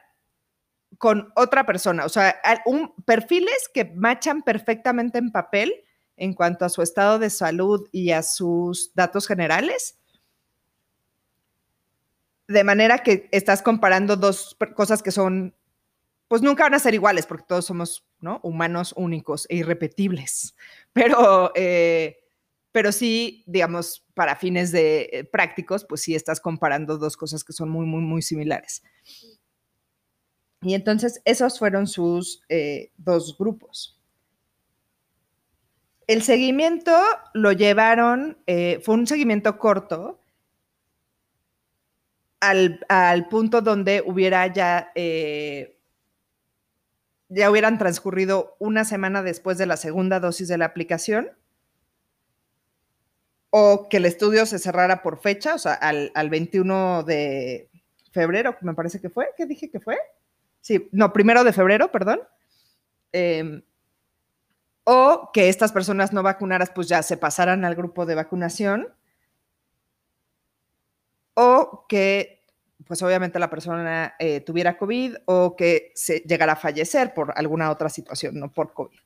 con 0.99 1.33
otra 1.37 1.64
persona, 1.64 2.05
o 2.05 2.09
sea, 2.09 2.40
un, 2.67 2.93
perfiles 3.05 3.71
que 3.73 3.85
machan 3.85 4.43
perfectamente 4.43 5.19
en 5.19 5.31
papel 5.31 5.73
en 6.17 6.35
cuanto 6.35 6.64
a 6.64 6.69
su 6.69 6.83
estado 6.83 7.21
de 7.21 7.31
salud 7.31 7.88
y 7.93 8.11
a 8.11 8.25
sus 8.25 8.93
datos 8.95 9.28
generales. 9.28 9.99
De 12.49 12.64
manera 12.64 12.99
que 12.99 13.28
estás 13.31 13.62
comparando 13.62 14.17
dos 14.17 14.57
cosas 14.75 15.02
que 15.02 15.12
son, 15.12 15.55
pues 16.26 16.43
nunca 16.43 16.64
van 16.64 16.75
a 16.75 16.81
ser 16.81 16.95
iguales 16.95 17.26
porque 17.26 17.45
todos 17.47 17.67
somos 17.67 18.05
¿no? 18.21 18.40
humanos 18.43 18.93
únicos 18.97 19.47
e 19.49 19.57
irrepetibles. 19.57 20.55
Pero, 20.93 21.52
eh, 21.55 22.19
pero 22.73 22.93
sí, 22.93 23.44
digamos, 23.46 24.05
para 24.14 24.37
fines 24.37 24.72
de 24.72 25.09
eh, 25.12 25.25
prácticos, 25.25 25.85
pues 25.85 26.03
sí 26.03 26.14
estás 26.14 26.40
comparando 26.40 26.99
dos 26.99 27.16
cosas 27.16 27.44
que 27.44 27.53
son 27.53 27.68
muy, 27.70 27.87
muy, 27.87 28.03
muy 28.03 28.20
similares. 28.20 28.83
Y 30.62 30.75
entonces 30.75 31.23
esos 31.25 31.59
fueron 31.59 31.87
sus 31.87 32.42
eh, 32.49 32.90
dos 32.97 33.37
grupos. 33.38 33.99
El 36.07 36.23
seguimiento 36.23 36.92
lo 37.35 37.53
llevaron, 37.53 38.38
eh, 38.47 38.81
fue 38.83 38.94
un 38.94 39.07
seguimiento 39.07 39.59
corto, 39.59 40.21
al, 42.40 43.29
punto 43.29 43.61
donde 43.61 44.03
hubiera 44.05 44.47
ya, 44.47 44.90
eh, 44.94 45.77
ya 47.29 47.51
hubieran 47.51 47.79
transcurrido 47.79 48.57
una 48.59 48.85
semana 48.85 49.23
después 49.23 49.59
de 49.59 49.66
la 49.66 49.77
segunda 49.77 50.18
dosis 50.21 50.49
de 50.49 50.59
la 50.59 50.64
aplicación, 50.66 51.31
o 53.51 53.88
que 53.88 53.99
el 53.99 54.07
estudio 54.07 54.47
se 54.47 54.59
cerrara 54.59 55.03
por 55.03 55.21
fecha, 55.21 55.55
o 55.55 55.59
sea, 55.59 55.75
al, 55.75 56.31
21 56.31 57.03
de 57.03 57.71
febrero, 58.12 58.57
me 58.61 58.75
parece 58.75 59.01
que 59.01 59.11
fue, 59.11 59.31
¿qué 59.37 59.47
dije 59.47 59.71
que 59.71 59.81
fue? 59.81 59.99
Sí, 60.61 60.88
no, 60.92 61.12
primero 61.12 61.44
de 61.44 61.53
febrero, 61.53 61.90
perdón. 61.90 62.21
Em, 63.12 63.62
o 64.85 65.31
que 65.33 65.49
estas 65.49 65.73
personas 65.73 66.12
no 66.12 66.23
vacunadas 66.23 66.71
pues 66.75 66.88
ya 66.88 67.03
se 67.03 67.16
pasaran 67.16 67.64
al 67.64 67.75
grupo 67.75 68.07
de 68.07 68.14
vacunación, 68.14 68.88
o 71.35 71.87
que 71.88 72.38
pues 72.87 73.03
obviamente 73.03 73.38
la 73.38 73.51
persona 73.51 74.14
eh, 74.18 74.40
tuviera 74.40 74.79
COVID 74.79 75.16
o 75.27 75.57
que 75.57 75.92
se 75.94 76.21
llegara 76.21 76.55
a 76.55 76.57
fallecer 76.57 77.12
por 77.12 77.33
alguna 77.37 77.71
otra 77.71 77.88
situación, 77.88 78.40
no 78.40 78.51
por 78.51 78.73
COVID. 78.73 78.99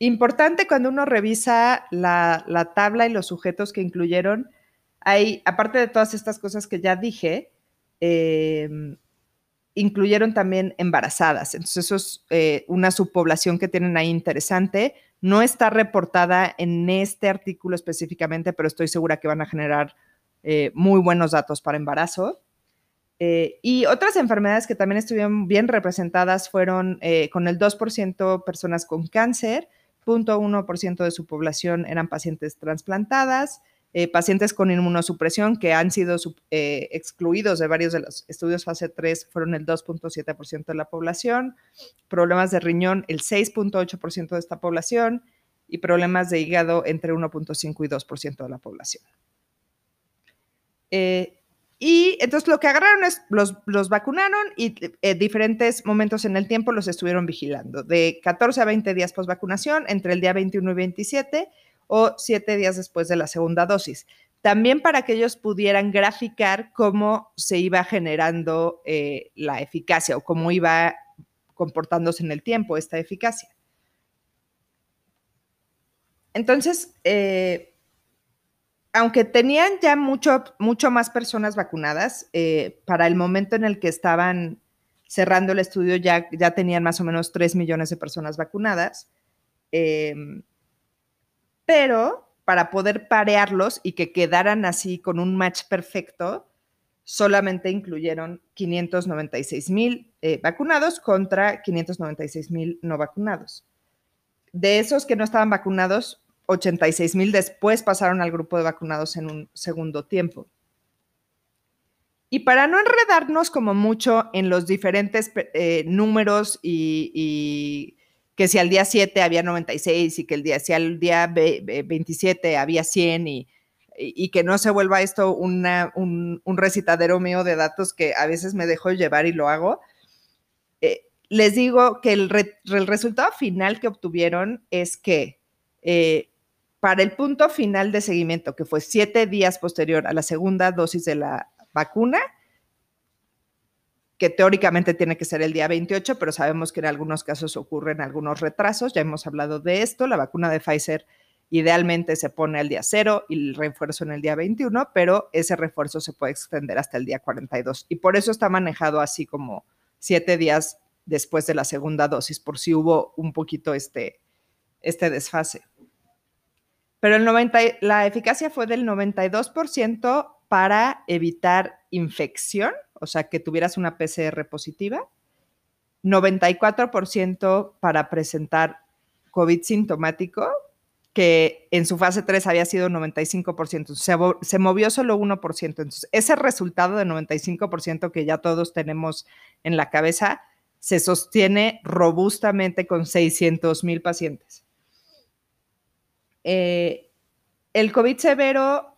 Importante 0.00 0.66
cuando 0.66 0.88
uno 0.88 1.04
revisa 1.04 1.86
la, 1.90 2.44
la, 2.48 2.72
tabla 2.72 3.06
y 3.06 3.12
los 3.12 3.26
sujetos 3.26 3.72
que 3.72 3.82
incluyeron, 3.82 4.50
hay, 5.00 5.42
aparte 5.44 5.78
de 5.78 5.88
todas 5.88 6.14
estas 6.14 6.38
cosas 6.38 6.66
que 6.66 6.80
ya 6.80 6.96
dije, 6.96 7.50
eh, 8.00 8.96
incluyeron 9.74 10.34
también 10.34 10.74
embarazadas. 10.78 11.54
Entonces, 11.54 11.84
eso 11.84 11.96
es 11.96 12.24
eh, 12.30 12.64
una 12.68 12.90
subpoblación 12.90 13.58
que 13.58 13.68
tienen 13.68 13.96
ahí 13.96 14.08
interesante. 14.08 14.94
No 15.20 15.42
está 15.42 15.70
reportada 15.70 16.54
en 16.58 16.88
este 16.90 17.28
artículo 17.28 17.74
específicamente, 17.74 18.52
pero 18.52 18.66
estoy 18.66 18.88
segura 18.88 19.18
que 19.18 19.28
van 19.28 19.40
a 19.40 19.46
generar 19.46 19.94
eh, 20.42 20.72
muy 20.74 21.00
buenos 21.00 21.32
datos 21.32 21.60
para 21.60 21.76
embarazo. 21.76 22.40
Eh, 23.18 23.58
y 23.62 23.84
otras 23.84 24.16
enfermedades 24.16 24.66
que 24.66 24.74
también 24.74 24.98
estuvieron 24.98 25.46
bien 25.46 25.68
representadas 25.68 26.48
fueron 26.48 26.98
con 27.30 27.48
el 27.48 27.58
2% 27.58 28.44
personas 28.44 28.86
con 28.86 29.06
cáncer, 29.08 29.68
0.1% 30.06 31.04
de 31.04 31.10
su 31.10 31.26
población 31.26 31.84
eran 31.84 32.08
pacientes 32.08 32.56
trasplantadas, 32.56 33.60
eh, 33.92 34.06
pacientes 34.06 34.54
con 34.54 34.70
inmunosupresión 34.70 35.56
que 35.56 35.72
han 35.72 35.90
sido 35.90 36.16
eh, 36.52 36.88
excluidos 36.92 37.58
de 37.58 37.66
varios 37.66 37.92
de 37.92 37.98
los 37.98 38.24
estudios 38.28 38.64
fase 38.64 38.88
3 38.88 39.28
fueron 39.32 39.54
el 39.54 39.66
2.7% 39.66 40.66
de 40.66 40.74
la 40.74 40.84
población, 40.84 41.56
problemas 42.06 42.52
de 42.52 42.60
riñón 42.60 43.04
el 43.08 43.18
6.8% 43.18 44.28
de 44.28 44.38
esta 44.38 44.60
población 44.60 45.24
y 45.66 45.78
problemas 45.78 46.30
de 46.30 46.38
hígado 46.38 46.84
entre 46.86 47.12
1.5 47.12 47.84
y 47.84 47.88
2% 47.88 48.36
de 48.44 48.48
la 48.48 48.58
población. 48.58 49.02
Eh, 50.92 51.40
y 51.80 52.16
entonces 52.20 52.46
lo 52.46 52.60
que 52.60 52.68
agarraron 52.68 53.02
es, 53.02 53.22
los, 53.28 53.56
los 53.66 53.88
vacunaron 53.88 54.52
y 54.56 54.74
en 55.02 55.18
diferentes 55.18 55.84
momentos 55.84 56.24
en 56.24 56.36
el 56.36 56.46
tiempo 56.46 56.70
los 56.70 56.86
estuvieron 56.86 57.26
vigilando, 57.26 57.82
de 57.82 58.20
14 58.22 58.60
a 58.60 58.64
20 58.66 58.94
días 58.94 59.12
post 59.12 59.26
vacunación, 59.26 59.84
entre 59.88 60.12
el 60.12 60.20
día 60.20 60.32
21 60.32 60.70
y 60.70 60.74
27 60.74 61.48
o 61.90 62.14
siete 62.16 62.56
días 62.56 62.76
después 62.76 63.08
de 63.08 63.16
la 63.16 63.26
segunda 63.26 63.66
dosis. 63.66 64.06
También 64.42 64.80
para 64.80 65.02
que 65.02 65.14
ellos 65.14 65.36
pudieran 65.36 65.90
graficar 65.90 66.72
cómo 66.72 67.32
se 67.36 67.58
iba 67.58 67.82
generando 67.82 68.80
eh, 68.86 69.32
la 69.34 69.60
eficacia 69.60 70.16
o 70.16 70.22
cómo 70.22 70.52
iba 70.52 70.94
comportándose 71.52 72.22
en 72.22 72.30
el 72.30 72.42
tiempo 72.44 72.76
esta 72.76 72.96
eficacia. 72.96 73.50
Entonces, 76.32 76.94
eh, 77.02 77.74
aunque 78.92 79.24
tenían 79.24 79.72
ya 79.82 79.96
mucho, 79.96 80.44
mucho 80.60 80.92
más 80.92 81.10
personas 81.10 81.56
vacunadas, 81.56 82.30
eh, 82.32 82.80
para 82.86 83.08
el 83.08 83.16
momento 83.16 83.56
en 83.56 83.64
el 83.64 83.80
que 83.80 83.88
estaban 83.88 84.62
cerrando 85.08 85.52
el 85.52 85.58
estudio 85.58 85.96
ya, 85.96 86.28
ya 86.30 86.52
tenían 86.52 86.84
más 86.84 87.00
o 87.00 87.04
menos 87.04 87.32
3 87.32 87.56
millones 87.56 87.90
de 87.90 87.96
personas 87.96 88.36
vacunadas 88.36 89.10
pero 91.70 92.28
para 92.44 92.68
poder 92.68 93.06
parearlos 93.06 93.78
y 93.84 93.92
que 93.92 94.10
quedaran 94.10 94.64
así 94.64 94.98
con 94.98 95.20
un 95.20 95.36
match 95.36 95.62
perfecto, 95.68 96.48
solamente 97.04 97.70
incluyeron 97.70 98.40
596 98.54 99.70
mil 99.70 100.12
eh, 100.20 100.40
vacunados 100.42 100.98
contra 100.98 101.62
596 101.62 102.50
mil 102.50 102.80
no 102.82 102.98
vacunados. 102.98 103.64
De 104.52 104.80
esos 104.80 105.06
que 105.06 105.14
no 105.14 105.22
estaban 105.22 105.48
vacunados, 105.48 106.20
86 106.46 107.14
mil 107.14 107.30
después 107.30 107.84
pasaron 107.84 108.20
al 108.20 108.32
grupo 108.32 108.56
de 108.56 108.64
vacunados 108.64 109.14
en 109.14 109.30
un 109.30 109.48
segundo 109.54 110.06
tiempo. 110.06 110.48
Y 112.30 112.40
para 112.40 112.66
no 112.66 112.80
enredarnos 112.80 113.48
como 113.50 113.74
mucho 113.74 114.28
en 114.32 114.48
los 114.48 114.66
diferentes 114.66 115.30
eh, 115.54 115.84
números 115.86 116.58
y, 116.62 117.96
que 118.40 118.48
si 118.48 118.56
al 118.56 118.70
día 118.70 118.86
7 118.86 119.20
había 119.20 119.42
96 119.42 120.18
y 120.18 120.24
que 120.24 120.34
el 120.34 120.42
día, 120.42 120.58
si 120.60 120.72
al 120.72 120.98
día 120.98 121.26
27 121.26 122.56
había 122.56 122.84
100 122.84 123.28
y, 123.28 123.48
y 123.98 124.30
que 124.30 124.42
no 124.42 124.56
se 124.56 124.70
vuelva 124.70 125.02
esto 125.02 125.36
un, 125.36 125.66
un, 125.94 126.56
recitadero 126.56 127.20
mío 127.20 127.44
de 127.44 127.54
datos 127.54 127.92
que 127.92 128.14
a 128.16 128.26
veces 128.26 128.54
me 128.54 128.64
dejo 128.64 128.92
llevar 128.92 129.26
y 129.26 129.34
lo 129.34 129.50
hago, 129.50 129.80
eh, 130.80 131.02
les 131.28 131.54
digo 131.54 132.00
que 132.00 132.14
el, 132.14 132.30
resultado 132.30 133.30
final 133.38 133.78
que 133.78 133.88
obtuvieron 133.88 134.64
es 134.70 134.96
que 134.96 135.38
eh, 135.82 136.30
para 136.80 137.02
el 137.02 137.12
punto 137.12 137.50
final 137.50 137.92
de 137.92 138.00
seguimiento, 138.00 138.56
que 138.56 138.64
fue 138.64 138.80
siete 138.80 139.26
días 139.26 139.58
posterior 139.58 140.06
a 140.06 140.14
la 140.14 140.22
segunda 140.22 140.72
dosis 140.72 141.04
de 141.04 141.16
la 141.16 141.50
vacuna, 141.74 142.20
que 144.20 144.28
teóricamente 144.28 144.92
tiene 144.92 145.16
que 145.16 145.24
ser 145.24 145.40
el 145.40 145.54
día 145.54 145.66
28, 145.66 146.18
pero 146.18 146.30
sabemos 146.30 146.72
que 146.72 146.80
en 146.80 146.86
algunos 146.86 147.24
casos 147.24 147.56
ocurren 147.56 148.02
algunos 148.02 148.40
retrasos, 148.40 148.92
ya 148.92 149.00
hemos 149.00 149.26
hablado 149.26 149.60
de 149.60 149.80
esto, 149.80 150.06
la 150.06 150.18
vacuna 150.18 150.50
de 150.50 150.60
Pfizer 150.60 151.06
idealmente 151.48 152.14
se 152.16 152.28
pone 152.28 152.60
al 152.60 152.68
día 152.68 152.82
0 152.82 153.24
y 153.30 153.48
el 153.48 153.54
refuerzo 153.54 154.04
en 154.04 154.12
el 154.12 154.20
día 154.20 154.34
21, 154.34 154.90
pero 154.92 155.30
ese 155.32 155.56
refuerzo 155.56 156.02
se 156.02 156.12
puede 156.12 156.32
extender 156.32 156.76
hasta 156.76 156.98
el 156.98 157.06
día 157.06 157.20
42 157.20 157.86
y 157.88 157.96
por 157.96 158.14
eso 158.14 158.30
está 158.30 158.50
manejado 158.50 159.00
así 159.00 159.24
como 159.24 159.64
siete 159.98 160.36
días 160.36 160.78
después 161.06 161.46
de 161.46 161.54
la 161.54 161.64
segunda 161.64 162.06
dosis, 162.06 162.40
por 162.40 162.58
si 162.58 162.74
hubo 162.74 163.14
un 163.16 163.32
poquito 163.32 163.72
este, 163.72 164.20
este 164.82 165.08
desfase. 165.08 165.62
Pero 167.00 167.16
el 167.16 167.24
90, 167.24 167.58
la 167.80 168.06
eficacia 168.06 168.50
fue 168.50 168.66
del 168.66 168.86
92% 168.86 170.36
para 170.48 171.04
evitar 171.06 171.78
infección, 171.88 172.74
o 173.00 173.06
sea, 173.06 173.24
que 173.24 173.40
tuvieras 173.40 173.76
una 173.76 173.98
PCR 173.98 174.48
positiva, 174.48 175.08
94% 176.04 177.72
para 177.80 178.08
presentar 178.08 178.78
COVID 179.30 179.62
sintomático, 179.62 180.48
que 181.12 181.66
en 181.72 181.86
su 181.86 181.98
fase 181.98 182.22
3 182.22 182.46
había 182.46 182.64
sido 182.64 182.88
95%, 182.88 183.94
se, 183.94 184.14
se 184.46 184.58
movió 184.58 184.90
solo 184.90 185.18
1%. 185.18 185.64
Entonces, 185.64 186.08
ese 186.12 186.36
resultado 186.36 186.96
de 186.96 187.04
95% 187.04 188.12
que 188.12 188.24
ya 188.24 188.38
todos 188.38 188.72
tenemos 188.72 189.26
en 189.64 189.76
la 189.76 189.90
cabeza 189.90 190.42
se 190.78 191.00
sostiene 191.00 191.80
robustamente 191.84 192.86
con 192.86 193.06
600 193.06 193.84
mil 193.84 194.00
pacientes. 194.02 194.64
Eh, 196.44 197.10
el 197.72 197.92
COVID 197.92 198.16
severo 198.16 198.89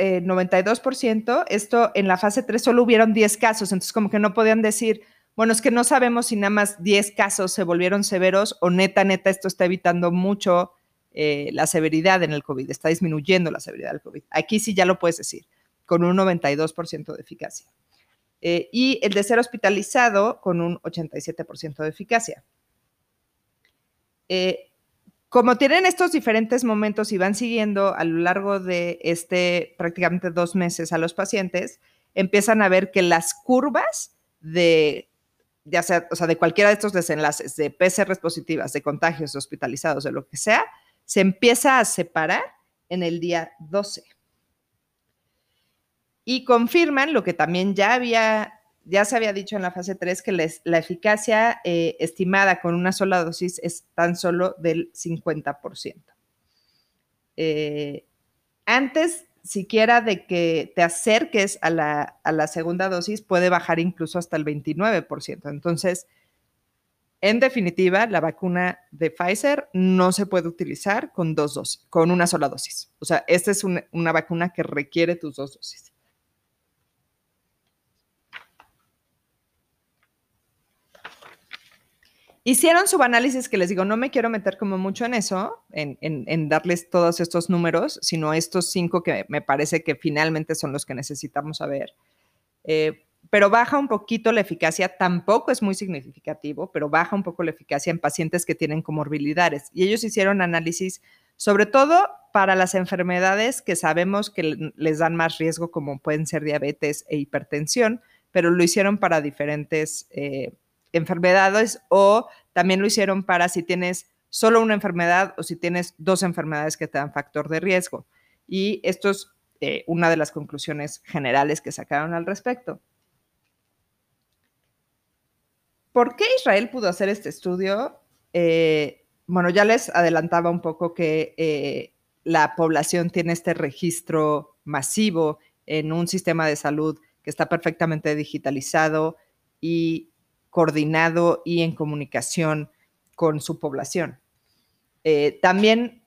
92%, 0.00 1.42
eh, 1.42 1.44
esto 1.48 1.90
en 1.94 2.08
la 2.08 2.16
fase 2.16 2.42
3 2.42 2.62
solo 2.62 2.82
hubieron 2.82 3.12
10 3.12 3.36
casos, 3.36 3.72
entonces 3.72 3.92
como 3.92 4.10
que 4.10 4.18
no 4.18 4.34
podían 4.34 4.62
decir, 4.62 5.02
bueno, 5.36 5.52
es 5.52 5.60
que 5.60 5.70
no 5.70 5.84
sabemos 5.84 6.26
si 6.26 6.36
nada 6.36 6.50
más 6.50 6.82
10 6.82 7.12
casos 7.12 7.52
se 7.52 7.62
volvieron 7.62 8.04
severos 8.04 8.56
o 8.60 8.70
neta, 8.70 9.04
neta, 9.04 9.30
esto 9.30 9.48
está 9.48 9.64
evitando 9.64 10.10
mucho 10.10 10.72
eh, 11.12 11.50
la 11.52 11.66
severidad 11.66 12.22
en 12.22 12.32
el 12.32 12.42
COVID, 12.42 12.70
está 12.70 12.88
disminuyendo 12.88 13.50
la 13.50 13.60
severidad 13.60 13.92
del 13.92 14.00
COVID. 14.00 14.22
Aquí 14.30 14.60
sí 14.60 14.74
ya 14.74 14.84
lo 14.84 14.98
puedes 14.98 15.16
decir, 15.16 15.46
con 15.86 16.04
un 16.04 16.16
92% 16.16 17.14
de 17.14 17.20
eficacia. 17.20 17.70
Eh, 18.42 18.68
y 18.72 19.00
el 19.02 19.12
de 19.12 19.22
ser 19.22 19.38
hospitalizado 19.38 20.40
con 20.40 20.60
un 20.60 20.78
87% 20.78 21.82
de 21.82 21.88
eficacia. 21.88 22.44
Como 25.30 25.56
tienen 25.56 25.86
estos 25.86 26.10
diferentes 26.10 26.64
momentos 26.64 27.12
y 27.12 27.18
van 27.18 27.36
siguiendo 27.36 27.94
a 27.94 28.02
lo 28.02 28.18
largo 28.18 28.58
de 28.58 28.98
este 29.00 29.76
prácticamente 29.78 30.32
dos 30.32 30.56
meses 30.56 30.92
a 30.92 30.98
los 30.98 31.14
pacientes, 31.14 31.78
empiezan 32.14 32.62
a 32.62 32.68
ver 32.68 32.90
que 32.90 33.02
las 33.02 33.32
curvas 33.32 34.16
de, 34.40 35.08
o 36.10 36.16
sea, 36.16 36.26
de 36.26 36.36
cualquiera 36.36 36.70
de 36.70 36.74
estos 36.74 36.92
desenlaces, 36.92 37.54
de 37.54 37.70
PCR 37.70 38.16
positivas, 38.20 38.72
de 38.72 38.82
contagios, 38.82 39.32
de 39.32 39.38
hospitalizados, 39.38 40.02
de 40.02 40.10
lo 40.10 40.26
que 40.26 40.36
sea, 40.36 40.64
se 41.04 41.20
empieza 41.20 41.78
a 41.78 41.84
separar 41.84 42.42
en 42.88 43.04
el 43.04 43.20
día 43.20 43.52
12. 43.60 44.02
Y 46.24 46.42
confirman 46.44 47.12
lo 47.12 47.22
que 47.22 47.34
también 47.34 47.76
ya 47.76 47.94
había 47.94 48.59
ya 48.90 49.04
se 49.04 49.16
había 49.16 49.32
dicho 49.32 49.54
en 49.54 49.62
la 49.62 49.70
fase 49.70 49.94
3 49.94 50.22
que 50.22 50.32
la 50.64 50.78
eficacia 50.78 51.60
eh, 51.64 51.96
estimada 52.00 52.60
con 52.60 52.74
una 52.74 52.90
sola 52.90 53.22
dosis 53.22 53.60
es 53.62 53.84
tan 53.94 54.16
solo 54.16 54.56
del 54.58 54.92
50%. 54.92 56.02
Eh, 57.36 58.04
antes 58.66 59.26
siquiera 59.44 60.00
de 60.00 60.26
que 60.26 60.72
te 60.74 60.82
acerques 60.82 61.58
a 61.62 61.70
la, 61.70 62.20
a 62.24 62.46
segunda 62.48 62.88
dosis, 62.88 63.22
puede 63.22 63.48
bajar 63.48 63.78
incluso 63.78 64.18
hasta 64.18 64.36
el 64.36 64.44
29%. 64.44 65.48
Entonces, 65.48 66.08
en 67.20 67.38
definitiva, 67.38 68.06
la 68.06 68.20
vacuna 68.20 68.80
de 68.90 69.10
Pfizer 69.10 69.68
no 69.72 70.10
se 70.10 70.26
puede 70.26 70.48
utilizar 70.48 71.12
con 71.12 71.36
dos 71.36 71.54
dosis, 71.54 71.86
con 71.90 72.10
una 72.10 72.26
sola 72.26 72.48
dosis. 72.48 72.92
O 72.98 73.04
sea, 73.04 73.24
esta 73.28 73.52
es 73.52 73.62
una 73.64 74.12
vacuna 74.12 74.52
que 74.52 74.64
requiere 74.64 75.14
tus 75.14 75.36
dos 75.36 75.54
dosis. 75.54 75.89
Hicieron 82.42 82.88
su 82.88 83.02
análisis 83.02 83.48
que 83.48 83.58
les 83.58 83.68
digo, 83.68 83.84
no 83.84 83.98
me 83.98 84.10
quiero 84.10 84.30
meter 84.30 84.56
como 84.56 84.78
mucho 84.78 85.04
en 85.04 85.12
eso, 85.12 85.62
en, 85.72 86.48
darles 86.48 86.88
todos 86.88 87.20
estos 87.20 87.50
números, 87.50 87.98
sino 88.02 88.32
estos 88.32 88.70
cinco 88.70 89.02
que 89.02 89.26
me 89.28 89.42
parece 89.42 89.82
que 89.84 89.94
finalmente 89.94 90.54
son 90.54 90.72
los 90.72 90.86
que 90.86 90.94
necesitamos 90.94 91.58
saber. 91.58 91.92
Eh, 92.64 93.04
pero 93.28 93.50
baja 93.50 93.78
un 93.78 93.88
poquito 93.88 94.32
la 94.32 94.40
eficacia, 94.40 94.96
tampoco 94.96 95.50
es 95.52 95.60
muy 95.60 95.74
significativo, 95.74 96.72
pero 96.72 96.88
baja 96.88 97.14
un 97.14 97.22
poco 97.22 97.42
la 97.42 97.50
eficacia 97.50 97.90
en 97.90 97.98
pacientes 97.98 98.46
que 98.46 98.54
tienen 98.54 98.80
comorbilidades. 98.80 99.70
Y 99.74 99.84
ellos 99.84 100.02
hicieron 100.02 100.40
análisis 100.40 101.02
sobre 101.40 101.64
todo 101.64 102.06
para 102.34 102.54
las 102.54 102.74
enfermedades 102.74 103.62
que 103.62 103.74
sabemos 103.74 104.28
que 104.28 104.72
les 104.76 104.98
dan 104.98 105.16
más 105.16 105.38
riesgo, 105.38 105.70
como 105.70 105.98
pueden 105.98 106.26
ser 106.26 106.44
diabetes 106.44 107.06
e 107.08 107.16
hipertensión, 107.16 108.02
pero 108.30 108.50
lo 108.50 108.62
hicieron 108.62 108.98
para 108.98 109.22
diferentes 109.22 110.06
eh, 110.10 110.52
enfermedades 110.92 111.80
o 111.88 112.28
también 112.52 112.80
lo 112.80 112.86
hicieron 112.86 113.24
para 113.24 113.48
si 113.48 113.62
tienes 113.62 114.10
solo 114.28 114.60
una 114.60 114.74
enfermedad 114.74 115.34
o 115.36 115.42
si 115.42 115.56
tienes 115.56 115.94
dos 115.98 116.22
enfermedades 116.22 116.76
que 116.76 116.88
te 116.88 116.98
dan 116.98 117.12
factor 117.12 117.48
de 117.48 117.60
riesgo. 117.60 118.06
Y 118.46 118.80
esto 118.84 119.10
es 119.10 119.28
eh, 119.60 119.84
una 119.86 120.08
de 120.08 120.16
las 120.16 120.30
conclusiones 120.30 121.02
generales 121.04 121.60
que 121.60 121.72
sacaron 121.72 122.14
al 122.14 122.26
respecto. 122.26 122.80
¿Por 125.92 126.16
qué 126.16 126.24
Israel 126.38 126.70
pudo 126.70 126.88
hacer 126.88 127.08
este 127.08 127.28
estudio? 127.28 128.00
Eh, 128.32 129.04
bueno, 129.26 129.50
ya 129.50 129.64
les 129.64 129.88
adelantaba 129.90 130.50
un 130.50 130.60
poco 130.60 130.94
que 130.94 131.34
eh, 131.36 131.94
la 132.22 132.54
población 132.54 133.10
tiene 133.10 133.32
este 133.32 133.54
registro 133.54 134.56
masivo 134.64 135.38
en 135.66 135.92
un 135.92 136.06
sistema 136.06 136.46
de 136.46 136.56
salud 136.56 136.98
que 137.22 137.30
está 137.30 137.48
perfectamente 137.48 138.14
digitalizado 138.14 139.16
y 139.60 140.09
coordinado 140.50 141.42
y 141.44 141.62
en 141.62 141.74
comunicación 141.74 142.70
con 143.14 143.40
su 143.40 143.58
población. 143.58 144.18
Eh, 145.04 145.38
también 145.40 146.02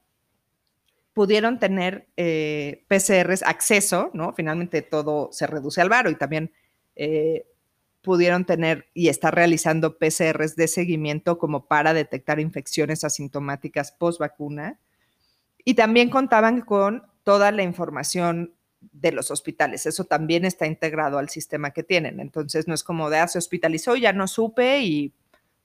pudieron 1.13 1.59
tener 1.59 2.07
eh, 2.17 2.85
PCRs 2.87 3.43
acceso, 3.43 4.09
¿no? 4.13 4.33
Finalmente 4.33 4.81
todo 4.81 5.29
se 5.31 5.47
reduce 5.47 5.81
al 5.81 5.89
varo 5.89 6.09
y 6.09 6.15
también 6.15 6.51
eh, 6.95 7.45
pudieron 8.01 8.45
tener 8.45 8.87
y 8.93 9.07
estar 9.07 9.33
realizando 9.33 9.97
PCRs 9.97 10.55
de 10.55 10.67
seguimiento 10.67 11.37
como 11.37 11.67
para 11.67 11.93
detectar 11.93 12.39
infecciones 12.39 13.03
asintomáticas 13.03 13.91
post 13.91 14.19
vacuna. 14.19 14.79
Y 15.63 15.75
también 15.75 16.09
contaban 16.09 16.61
con 16.61 17.03
toda 17.23 17.51
la 17.51 17.63
información 17.63 18.53
de 18.91 19.11
los 19.11 19.31
hospitales. 19.31 19.85
Eso 19.85 20.05
también 20.05 20.45
está 20.45 20.67
integrado 20.67 21.17
al 21.17 21.29
sistema 21.29 21.71
que 21.71 21.83
tienen. 21.83 22.19
Entonces, 22.19 22.67
no 22.67 22.73
es 22.73 22.83
como 22.83 23.09
de, 23.09 23.17
ah, 23.17 23.27
se 23.27 23.37
hospitalizó, 23.37 23.95
ya 23.95 24.13
no 24.13 24.27
supe 24.27 24.81
y 24.81 25.13